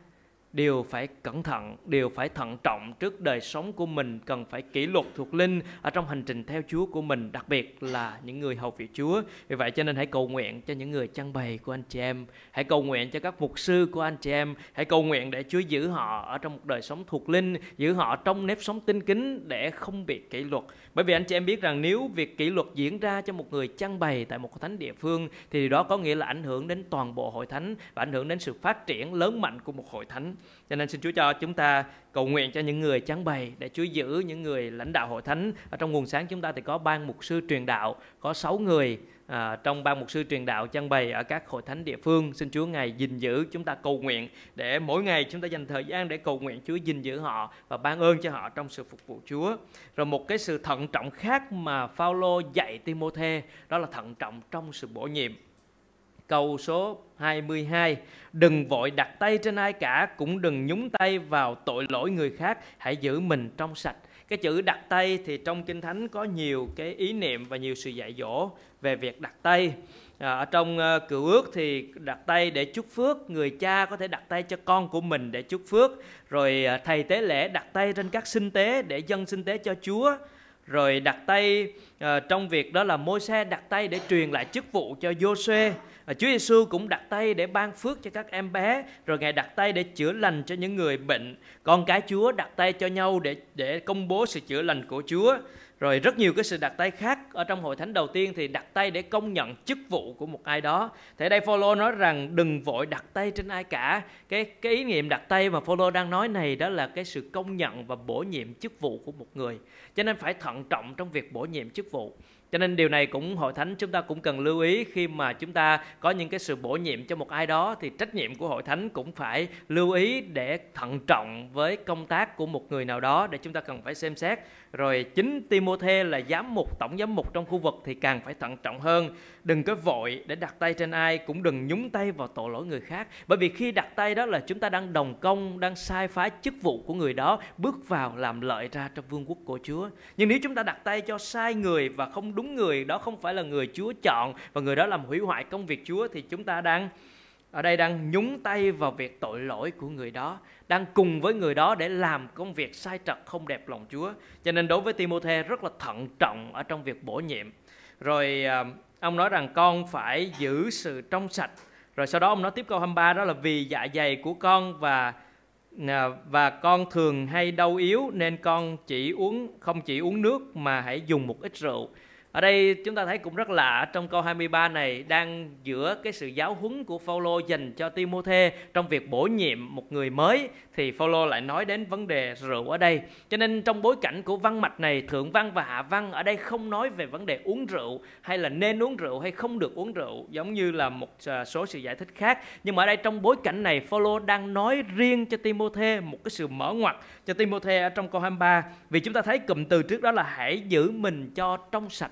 đều 0.54 0.82
phải 0.82 1.06
cẩn 1.06 1.42
thận, 1.42 1.76
đều 1.86 2.08
phải 2.08 2.28
thận 2.28 2.56
trọng 2.62 2.92
trước 3.00 3.20
đời 3.20 3.40
sống 3.40 3.72
của 3.72 3.86
mình, 3.86 4.18
cần 4.24 4.44
phải 4.44 4.62
kỷ 4.62 4.86
luật 4.86 5.06
thuộc 5.14 5.34
linh 5.34 5.60
ở 5.82 5.90
trong 5.90 6.08
hành 6.08 6.22
trình 6.22 6.44
theo 6.44 6.62
Chúa 6.68 6.86
của 6.86 7.02
mình, 7.02 7.32
đặc 7.32 7.48
biệt 7.48 7.82
là 7.82 8.18
những 8.24 8.40
người 8.40 8.56
hầu 8.56 8.70
việc 8.70 8.90
Chúa. 8.92 9.22
Vì 9.48 9.56
vậy 9.56 9.70
cho 9.70 9.82
nên 9.82 9.96
hãy 9.96 10.06
cầu 10.06 10.28
nguyện 10.28 10.62
cho 10.62 10.74
những 10.74 10.90
người 10.90 11.08
trang 11.08 11.32
bày 11.32 11.58
của 11.58 11.74
anh 11.74 11.82
chị 11.88 12.00
em, 12.00 12.26
hãy 12.50 12.64
cầu 12.64 12.82
nguyện 12.82 13.10
cho 13.10 13.20
các 13.20 13.40
mục 13.40 13.58
sư 13.58 13.88
của 13.92 14.00
anh 14.00 14.16
chị 14.16 14.30
em, 14.30 14.54
hãy 14.72 14.84
cầu 14.84 15.02
nguyện 15.02 15.30
để 15.30 15.44
Chúa 15.48 15.58
giữ 15.58 15.88
họ 15.88 16.24
ở 16.28 16.38
trong 16.38 16.52
một 16.52 16.64
đời 16.64 16.82
sống 16.82 17.04
thuộc 17.06 17.28
linh, 17.28 17.56
giữ 17.76 17.92
họ 17.92 18.16
trong 18.16 18.46
nếp 18.46 18.58
sống 18.60 18.80
tinh 18.80 19.00
kính 19.00 19.48
để 19.48 19.70
không 19.70 20.06
bị 20.06 20.18
kỷ 20.30 20.44
luật. 20.44 20.64
Bởi 20.94 21.04
vì 21.04 21.12
anh 21.12 21.24
chị 21.24 21.36
em 21.36 21.46
biết 21.46 21.60
rằng 21.60 21.80
nếu 21.80 22.10
việc 22.14 22.38
kỷ 22.38 22.50
luật 22.50 22.66
diễn 22.74 22.98
ra 22.98 23.20
cho 23.20 23.32
một 23.32 23.52
người 23.52 23.68
chăn 23.68 23.98
bày 23.98 24.24
tại 24.24 24.38
một 24.38 24.60
thánh 24.60 24.78
địa 24.78 24.92
phương, 24.92 25.28
thì 25.50 25.60
điều 25.60 25.68
đó 25.68 25.82
có 25.82 25.98
nghĩa 25.98 26.14
là 26.14 26.26
ảnh 26.26 26.42
hưởng 26.42 26.68
đến 26.68 26.84
toàn 26.90 27.14
bộ 27.14 27.30
hội 27.30 27.46
thánh 27.46 27.74
và 27.94 28.02
ảnh 28.02 28.12
hưởng 28.12 28.28
đến 28.28 28.38
sự 28.38 28.52
phát 28.62 28.86
triển 28.86 29.14
lớn 29.14 29.40
mạnh 29.40 29.58
của 29.64 29.72
một 29.72 29.90
hội 29.90 30.04
thánh 30.04 30.34
cho 30.70 30.76
nên 30.76 30.88
xin 30.88 31.00
Chúa 31.00 31.10
cho 31.10 31.32
chúng 31.32 31.54
ta 31.54 31.84
cầu 32.12 32.26
nguyện 32.26 32.52
cho 32.52 32.60
những 32.60 32.80
người 32.80 33.00
chán 33.00 33.24
bày 33.24 33.52
để 33.58 33.68
Chúa 33.68 33.82
giữ 33.82 34.22
những 34.26 34.42
người 34.42 34.70
lãnh 34.70 34.92
đạo 34.92 35.08
hội 35.08 35.22
thánh. 35.22 35.52
Ở 35.70 35.76
trong 35.76 35.92
nguồn 35.92 36.06
sáng 36.06 36.26
chúng 36.26 36.40
ta 36.40 36.52
thì 36.52 36.62
có 36.62 36.78
ban 36.78 37.06
mục 37.06 37.24
sư 37.24 37.40
truyền 37.48 37.66
đạo 37.66 37.96
có 38.20 38.34
6 38.34 38.58
người 38.58 38.98
à, 39.26 39.56
trong 39.56 39.84
ban 39.84 40.00
mục 40.00 40.10
sư 40.10 40.24
truyền 40.30 40.44
đạo 40.44 40.66
trang 40.66 40.88
bày 40.88 41.12
ở 41.12 41.22
các 41.22 41.48
hội 41.48 41.62
thánh 41.66 41.84
địa 41.84 41.96
phương. 41.96 42.32
Xin 42.32 42.50
Chúa 42.50 42.66
ngài 42.66 42.92
gìn 42.92 43.18
giữ 43.18 43.46
chúng 43.52 43.64
ta 43.64 43.74
cầu 43.74 43.98
nguyện 43.98 44.28
để 44.54 44.78
mỗi 44.78 45.02
ngày 45.02 45.24
chúng 45.24 45.40
ta 45.40 45.48
dành 45.48 45.66
thời 45.66 45.84
gian 45.84 46.08
để 46.08 46.16
cầu 46.16 46.38
nguyện 46.38 46.60
Chúa 46.66 46.76
gìn 46.76 47.02
giữ 47.02 47.18
họ 47.18 47.54
và 47.68 47.76
ban 47.76 48.00
ơn 48.00 48.18
cho 48.20 48.30
họ 48.30 48.48
trong 48.48 48.68
sự 48.68 48.84
phục 48.84 49.06
vụ 49.06 49.20
Chúa. 49.26 49.56
Rồi 49.96 50.06
một 50.06 50.28
cái 50.28 50.38
sự 50.38 50.58
thận 50.58 50.88
trọng 50.88 51.10
khác 51.10 51.52
mà 51.52 51.86
Phaolô 51.86 52.40
dạy 52.52 52.78
Timôthê 52.78 53.42
đó 53.68 53.78
là 53.78 53.86
thận 53.92 54.14
trọng 54.14 54.40
trong 54.50 54.72
sự 54.72 54.88
bổ 54.94 55.02
nhiệm 55.02 55.32
câu 56.26 56.58
số 56.58 56.98
22 57.16 57.96
Đừng 58.32 58.68
vội 58.68 58.90
đặt 58.90 59.08
tay 59.18 59.38
trên 59.38 59.56
ai 59.56 59.72
cả 59.72 60.08
Cũng 60.16 60.40
đừng 60.40 60.66
nhúng 60.66 60.90
tay 60.90 61.18
vào 61.18 61.54
tội 61.54 61.86
lỗi 61.88 62.10
người 62.10 62.30
khác. 62.30 62.58
Hãy 62.78 62.96
giữ 62.96 63.20
mình 63.20 63.50
trong 63.56 63.74
sạch. 63.74 63.96
Cái 64.28 64.36
chữ 64.36 64.60
đặt 64.60 64.80
tay 64.88 65.18
thì 65.26 65.36
trong 65.36 65.62
kinh 65.62 65.80
thánh 65.80 66.08
có 66.08 66.24
nhiều 66.24 66.68
cái 66.76 66.94
ý 66.94 67.12
niệm 67.12 67.44
và 67.44 67.56
nhiều 67.56 67.74
sự 67.74 67.90
dạy 67.90 68.14
dỗ 68.18 68.50
về 68.80 68.96
việc 68.96 69.20
đặt 69.20 69.32
tay. 69.42 69.74
À, 70.18 70.32
ở 70.34 70.44
trong 70.44 70.78
uh, 70.78 71.08
cựu 71.08 71.26
ước 71.26 71.50
thì 71.54 71.88
đặt 71.94 72.18
tay 72.26 72.50
để 72.50 72.64
chúc 72.64 72.86
phước 72.94 73.30
người 73.30 73.50
cha 73.50 73.86
có 73.86 73.96
thể 73.96 74.08
đặt 74.08 74.22
tay 74.28 74.42
cho 74.42 74.56
con 74.64 74.88
của 74.88 75.00
mình 75.00 75.32
để 75.32 75.42
chúc 75.42 75.62
phước. 75.68 75.90
Rồi 76.30 76.66
uh, 76.74 76.80
thầy 76.84 77.02
tế 77.02 77.20
lễ 77.20 77.48
đặt 77.48 77.72
tay 77.72 77.92
trên 77.92 78.08
các 78.08 78.26
sinh 78.26 78.50
tế 78.50 78.82
để 78.82 78.98
dâng 78.98 79.26
sinh 79.26 79.44
tế 79.44 79.58
cho 79.58 79.74
chúa 79.82 80.16
rồi 80.66 81.00
đặt 81.00 81.16
tay 81.26 81.72
uh, 82.04 82.08
trong 82.28 82.48
việc 82.48 82.72
đó 82.72 82.84
là 82.84 82.96
môi 82.96 83.20
xe 83.20 83.44
đặt 83.44 83.68
tay 83.68 83.88
để 83.88 84.00
truyền 84.08 84.30
lại 84.30 84.46
chức 84.52 84.72
vụ 84.72 84.96
cho 85.00 85.10
Joshua 85.10 85.72
ờ, 86.04 86.14
Chúa 86.14 86.26
Giêsu 86.26 86.64
cũng 86.64 86.88
đặt 86.88 87.02
tay 87.08 87.34
để 87.34 87.46
ban 87.46 87.72
phước 87.72 88.02
cho 88.02 88.10
các 88.10 88.30
em 88.30 88.52
bé, 88.52 88.84
rồi 89.06 89.18
Ngài 89.18 89.32
đặt 89.32 89.56
tay 89.56 89.72
để 89.72 89.82
chữa 89.82 90.12
lành 90.12 90.42
cho 90.46 90.54
những 90.54 90.76
người 90.76 90.96
bệnh. 90.96 91.36
Con 91.62 91.84
cái 91.84 92.02
Chúa 92.06 92.32
đặt 92.32 92.50
tay 92.56 92.72
cho 92.72 92.86
nhau 92.86 93.20
để 93.20 93.36
để 93.54 93.78
công 93.78 94.08
bố 94.08 94.26
sự 94.26 94.40
chữa 94.40 94.62
lành 94.62 94.86
của 94.86 95.02
Chúa. 95.06 95.36
Rồi 95.80 95.98
rất 95.98 96.18
nhiều 96.18 96.32
cái 96.32 96.44
sự 96.44 96.56
đặt 96.56 96.68
tay 96.76 96.90
khác 96.90 97.18
ở 97.32 97.44
trong 97.44 97.62
hội 97.62 97.76
thánh 97.76 97.92
đầu 97.92 98.06
tiên 98.06 98.32
thì 98.36 98.48
đặt 98.48 98.74
tay 98.74 98.90
để 98.90 99.02
công 99.02 99.32
nhận 99.32 99.54
chức 99.64 99.78
vụ 99.88 100.12
của 100.12 100.26
một 100.26 100.44
ai 100.44 100.60
đó. 100.60 100.90
thế 101.18 101.28
đây 101.28 101.40
Phaolô 101.40 101.74
nói 101.74 101.92
rằng 101.92 102.36
đừng 102.36 102.62
vội 102.62 102.86
đặt 102.86 103.04
tay 103.12 103.30
trên 103.30 103.48
ai 103.48 103.64
cả. 103.64 104.02
Cái 104.28 104.44
cái 104.44 104.72
ý 104.72 104.84
niệm 104.84 105.08
đặt 105.08 105.28
tay 105.28 105.50
mà 105.50 105.60
Phaolô 105.60 105.90
đang 105.90 106.10
nói 106.10 106.28
này 106.28 106.56
đó 106.56 106.68
là 106.68 106.86
cái 106.86 107.04
sự 107.04 107.30
công 107.32 107.56
nhận 107.56 107.86
và 107.86 107.96
bổ 107.96 108.18
nhiệm 108.18 108.54
chức 108.54 108.80
vụ 108.80 109.00
của 109.04 109.12
một 109.12 109.26
người. 109.34 109.58
Cho 109.94 110.02
nên 110.02 110.16
phải 110.16 110.34
thận 110.34 110.64
trọng 110.70 110.94
trong 110.96 111.10
việc 111.10 111.32
bổ 111.32 111.44
nhiệm 111.44 111.70
chức 111.70 111.90
vụ. 111.90 112.16
Cho 112.54 112.58
nên 112.58 112.76
điều 112.76 112.88
này 112.88 113.06
cũng 113.06 113.36
hội 113.36 113.52
thánh 113.52 113.74
chúng 113.78 113.90
ta 113.90 114.00
cũng 114.00 114.20
cần 114.20 114.40
lưu 114.40 114.60
ý 114.60 114.84
khi 114.84 115.08
mà 115.08 115.32
chúng 115.32 115.52
ta 115.52 115.80
có 116.00 116.10
những 116.10 116.28
cái 116.28 116.40
sự 116.40 116.56
bổ 116.56 116.76
nhiệm 116.76 117.06
cho 117.06 117.16
một 117.16 117.28
ai 117.28 117.46
đó 117.46 117.76
thì 117.80 117.90
trách 117.98 118.14
nhiệm 118.14 118.34
của 118.34 118.48
hội 118.48 118.62
thánh 118.62 118.88
cũng 118.88 119.12
phải 119.12 119.48
lưu 119.68 119.90
ý 119.90 120.20
để 120.20 120.58
thận 120.74 121.00
trọng 121.06 121.50
với 121.52 121.76
công 121.76 122.06
tác 122.06 122.36
của 122.36 122.46
một 122.46 122.72
người 122.72 122.84
nào 122.84 123.00
đó 123.00 123.26
để 123.26 123.38
chúng 123.38 123.52
ta 123.52 123.60
cần 123.60 123.82
phải 123.82 123.94
xem 123.94 124.16
xét. 124.16 124.38
Rồi 124.72 125.04
chính 125.14 125.42
Timôthê 125.48 126.04
là 126.04 126.20
giám 126.28 126.54
mục 126.54 126.78
tổng 126.78 126.98
giám 126.98 127.14
mục 127.14 127.34
trong 127.34 127.46
khu 127.46 127.58
vực 127.58 127.74
thì 127.84 127.94
càng 127.94 128.20
phải 128.24 128.34
thận 128.34 128.56
trọng 128.56 128.80
hơn. 128.80 129.14
Đừng 129.44 129.62
có 129.62 129.74
vội 129.74 130.24
để 130.26 130.34
đặt 130.34 130.58
tay 130.58 130.74
trên 130.74 130.90
ai 130.90 131.18
cũng 131.18 131.42
đừng 131.42 131.66
nhúng 131.66 131.90
tay 131.90 132.12
vào 132.12 132.28
tội 132.28 132.50
lỗi 132.50 132.66
người 132.66 132.80
khác. 132.80 133.08
Bởi 133.26 133.38
vì 133.38 133.48
khi 133.48 133.72
đặt 133.72 133.96
tay 133.96 134.14
đó 134.14 134.26
là 134.26 134.40
chúng 134.46 134.58
ta 134.58 134.68
đang 134.68 134.92
đồng 134.92 135.14
công, 135.20 135.60
đang 135.60 135.76
sai 135.76 136.08
phá 136.08 136.28
chức 136.28 136.54
vụ 136.62 136.82
của 136.86 136.94
người 136.94 137.12
đó 137.12 137.40
bước 137.58 137.88
vào 137.88 138.16
làm 138.16 138.40
lợi 138.40 138.68
ra 138.72 138.90
trong 138.94 139.04
vương 139.08 139.24
quốc 139.26 139.38
của 139.44 139.58
Chúa. 139.62 139.88
Nhưng 140.16 140.28
nếu 140.28 140.38
chúng 140.42 140.54
ta 140.54 140.62
đặt 140.62 140.84
tay 140.84 141.00
cho 141.00 141.18
sai 141.18 141.54
người 141.54 141.88
và 141.88 142.06
không 142.06 142.34
đúng 142.34 142.43
đúng 142.44 142.54
người, 142.54 142.84
đó 142.84 142.98
không 142.98 143.16
phải 143.16 143.34
là 143.34 143.42
người 143.42 143.68
Chúa 143.74 143.92
chọn 144.02 144.34
và 144.52 144.60
người 144.60 144.76
đó 144.76 144.86
làm 144.86 145.04
hủy 145.04 145.18
hoại 145.18 145.44
công 145.44 145.66
việc 145.66 145.82
Chúa, 145.84 146.08
thì 146.08 146.20
chúng 146.20 146.44
ta 146.44 146.60
đang, 146.60 146.88
ở 147.50 147.62
đây 147.62 147.76
đang 147.76 148.10
nhúng 148.10 148.40
tay 148.42 148.72
vào 148.72 148.90
việc 148.90 149.20
tội 149.20 149.40
lỗi 149.40 149.70
của 149.70 149.88
người 149.88 150.10
đó, 150.10 150.38
đang 150.68 150.86
cùng 150.94 151.20
với 151.20 151.34
người 151.34 151.54
đó 151.54 151.74
để 151.74 151.88
làm 151.88 152.28
công 152.34 152.54
việc 152.54 152.74
sai 152.74 152.98
trật 153.06 153.18
không 153.24 153.48
đẹp 153.48 153.68
lòng 153.68 153.86
Chúa. 153.90 154.12
Cho 154.44 154.52
nên 154.52 154.68
đối 154.68 154.80
với 154.80 154.92
Timôthê 154.92 155.42
rất 155.42 155.64
là 155.64 155.70
thận 155.78 156.08
trọng 156.18 156.50
ở 156.52 156.62
trong 156.62 156.84
việc 156.84 157.04
bổ 157.04 157.16
nhiệm. 157.16 157.50
Rồi 158.00 158.44
ờ, 158.44 158.64
ông 159.00 159.16
nói 159.16 159.28
rằng 159.28 159.48
con 159.54 159.86
phải 159.86 160.32
giữ 160.38 160.70
sự 160.70 161.00
trong 161.00 161.28
sạch. 161.28 161.50
Rồi 161.96 162.06
sau 162.06 162.20
đó 162.20 162.28
ông 162.28 162.42
nói 162.42 162.50
tiếp 162.50 162.66
câu 162.68 162.78
23 162.78 163.12
đó 163.12 163.24
là 163.24 163.32
vì 163.32 163.64
dạ 163.64 163.86
dày 163.94 164.16
của 164.16 164.34
con 164.34 164.80
và 164.80 165.12
ờ, 165.88 166.16
và 166.30 166.50
con 166.50 166.90
thường 166.90 167.26
hay 167.26 167.52
đau 167.52 167.76
yếu 167.76 168.10
nên 168.10 168.36
con 168.36 168.76
chỉ 168.86 169.10
uống, 169.10 169.48
không 169.60 169.80
chỉ 169.80 169.98
uống 169.98 170.22
nước 170.22 170.56
mà 170.56 170.80
hãy 170.80 171.02
dùng 171.06 171.26
một 171.26 171.42
ít 171.42 171.56
rượu 171.56 171.88
ở 172.34 172.40
đây 172.40 172.76
chúng 172.84 172.94
ta 172.94 173.06
thấy 173.06 173.18
cũng 173.18 173.34
rất 173.34 173.50
lạ, 173.50 173.90
trong 173.92 174.08
câu 174.08 174.22
23 174.22 174.68
này 174.68 175.02
đang 175.02 175.50
giữa 175.62 175.96
cái 176.02 176.12
sự 176.12 176.26
giáo 176.26 176.54
huấn 176.54 176.84
của 176.84 176.98
Phaolô 176.98 177.38
dành 177.38 177.72
cho 177.72 177.88
Timôthê 177.88 178.52
trong 178.74 178.88
việc 178.88 179.10
bổ 179.10 179.22
nhiệm 179.22 179.74
một 179.74 179.92
người 179.92 180.10
mới, 180.10 180.48
thì 180.76 180.90
Phaolô 180.90 181.26
lại 181.26 181.40
nói 181.40 181.64
đến 181.64 181.84
vấn 181.84 182.06
đề 182.06 182.34
rượu 182.34 182.70
ở 182.70 182.78
đây. 182.78 183.00
Cho 183.28 183.36
nên 183.36 183.62
trong 183.62 183.82
bối 183.82 183.96
cảnh 184.02 184.22
của 184.22 184.36
văn 184.36 184.60
mạch 184.60 184.80
này, 184.80 185.02
thượng 185.02 185.30
văn 185.30 185.52
và 185.54 185.62
hạ 185.62 185.82
văn 185.82 186.12
ở 186.12 186.22
đây 186.22 186.36
không 186.36 186.70
nói 186.70 186.90
về 186.90 187.06
vấn 187.06 187.26
đề 187.26 187.40
uống 187.44 187.66
rượu 187.66 188.00
hay 188.20 188.38
là 188.38 188.48
nên 188.48 188.82
uống 188.82 188.96
rượu 188.96 189.20
hay 189.20 189.30
không 189.30 189.58
được 189.58 189.74
uống 189.74 189.92
rượu, 189.92 190.26
giống 190.30 190.54
như 190.54 190.70
là 190.70 190.88
một 190.88 191.16
à, 191.26 191.44
số 191.44 191.66
sự 191.66 191.78
giải 191.78 191.94
thích 191.94 192.08
khác. 192.14 192.38
Nhưng 192.64 192.76
mà 192.76 192.82
ở 192.82 192.86
đây 192.86 192.96
trong 192.96 193.22
bối 193.22 193.36
cảnh 193.44 193.62
này, 193.62 193.80
Phaolô 193.80 194.18
đang 194.18 194.54
nói 194.54 194.82
riêng 194.96 195.26
cho 195.26 195.36
Timôthê 195.36 196.00
một 196.00 196.24
cái 196.24 196.30
sự 196.30 196.46
mở 196.46 196.72
ngoặt 196.72 196.96
cho 197.26 197.34
Timôthê 197.34 197.82
ở 197.82 197.88
trong 197.88 198.08
câu 198.08 198.20
23 198.20 198.64
vì 198.90 199.00
chúng 199.00 199.14
ta 199.14 199.22
thấy 199.22 199.38
cụm 199.38 199.64
từ 199.64 199.82
trước 199.82 200.02
đó 200.02 200.12
là 200.12 200.22
hãy 200.22 200.62
giữ 200.68 200.90
mình 200.90 201.30
cho 201.34 201.56
trong 201.56 201.90
sạch 201.90 202.10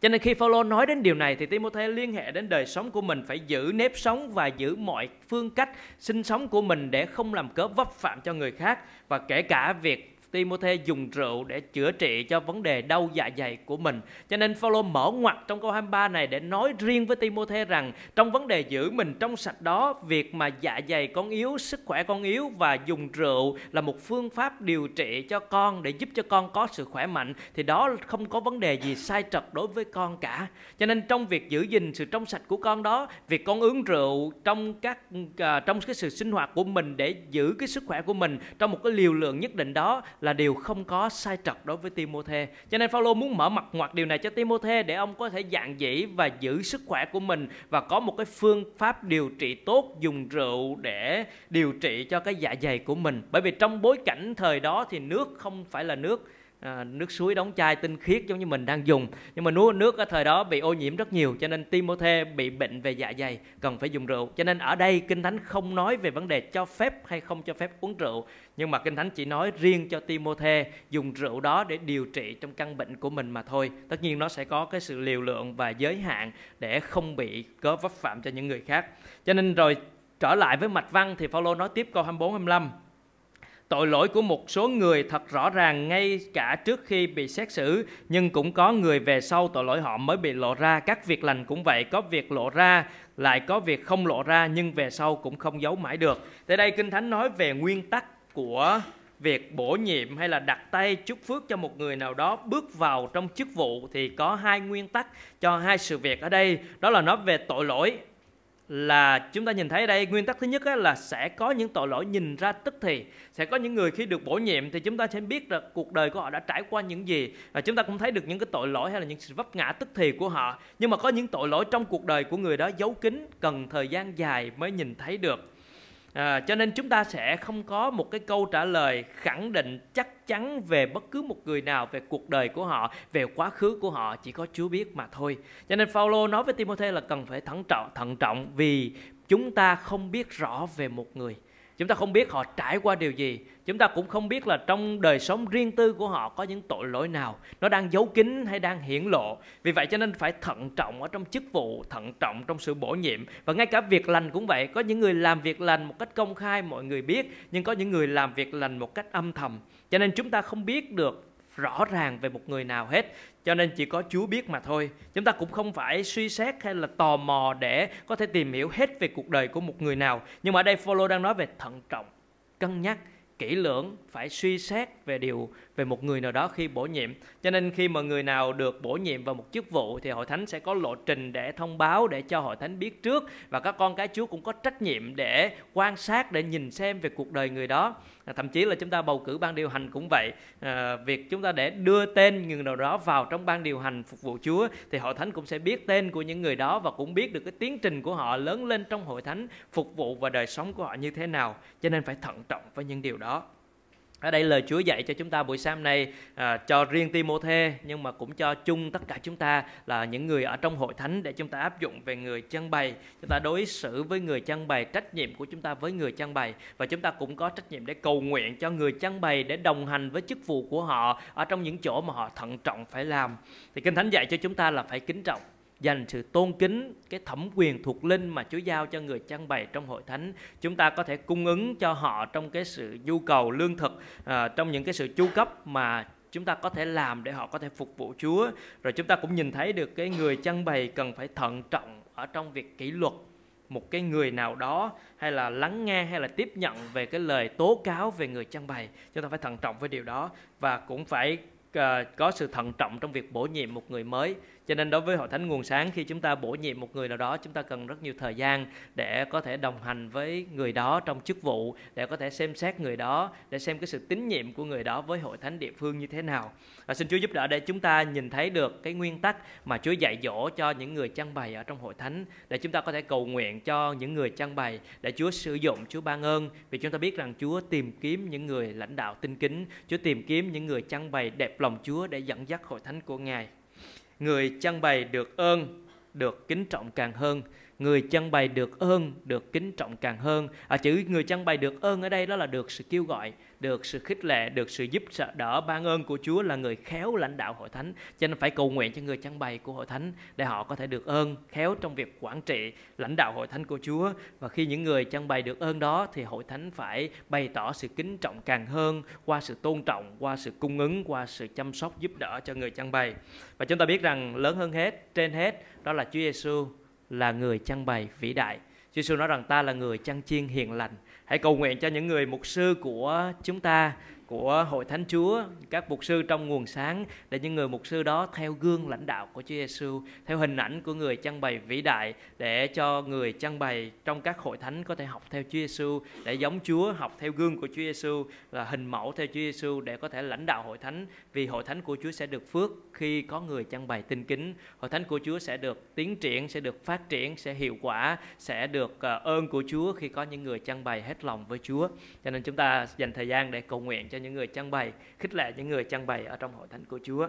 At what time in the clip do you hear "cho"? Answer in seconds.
0.00-0.08, 8.20-8.32, 12.22-12.40, 14.28-14.36, 25.22-25.38, 26.14-26.22, 30.78-30.86, 42.70-42.78, 44.18-44.30, 52.04-52.20, 61.40-61.48, 64.36-64.44, 66.40-66.64, 67.42-67.54, 69.88-70.00, 78.22-78.30, 79.24-79.32, 101.48-101.56, 105.40-105.58, 126.40-126.54, 135.68-135.76, 149.86-149.96, 159.90-159.98, 163.44-163.54, 177.42-177.50, 182.22-182.40, 201.80-201.88, 205.02-205.14, 206.56-206.84, 208.32-208.54, 218.58-218.70, 224.26-224.36, 228.86-229.00, 231.76-231.92, 254.68-254.74, 270.56-270.70, 273.60-273.92, 298.18-298.26, 298.92-299.02, 312.44-312.54, 321.78-321.88, 332.66-333.02, 352.24-352.30, 354.08-354.17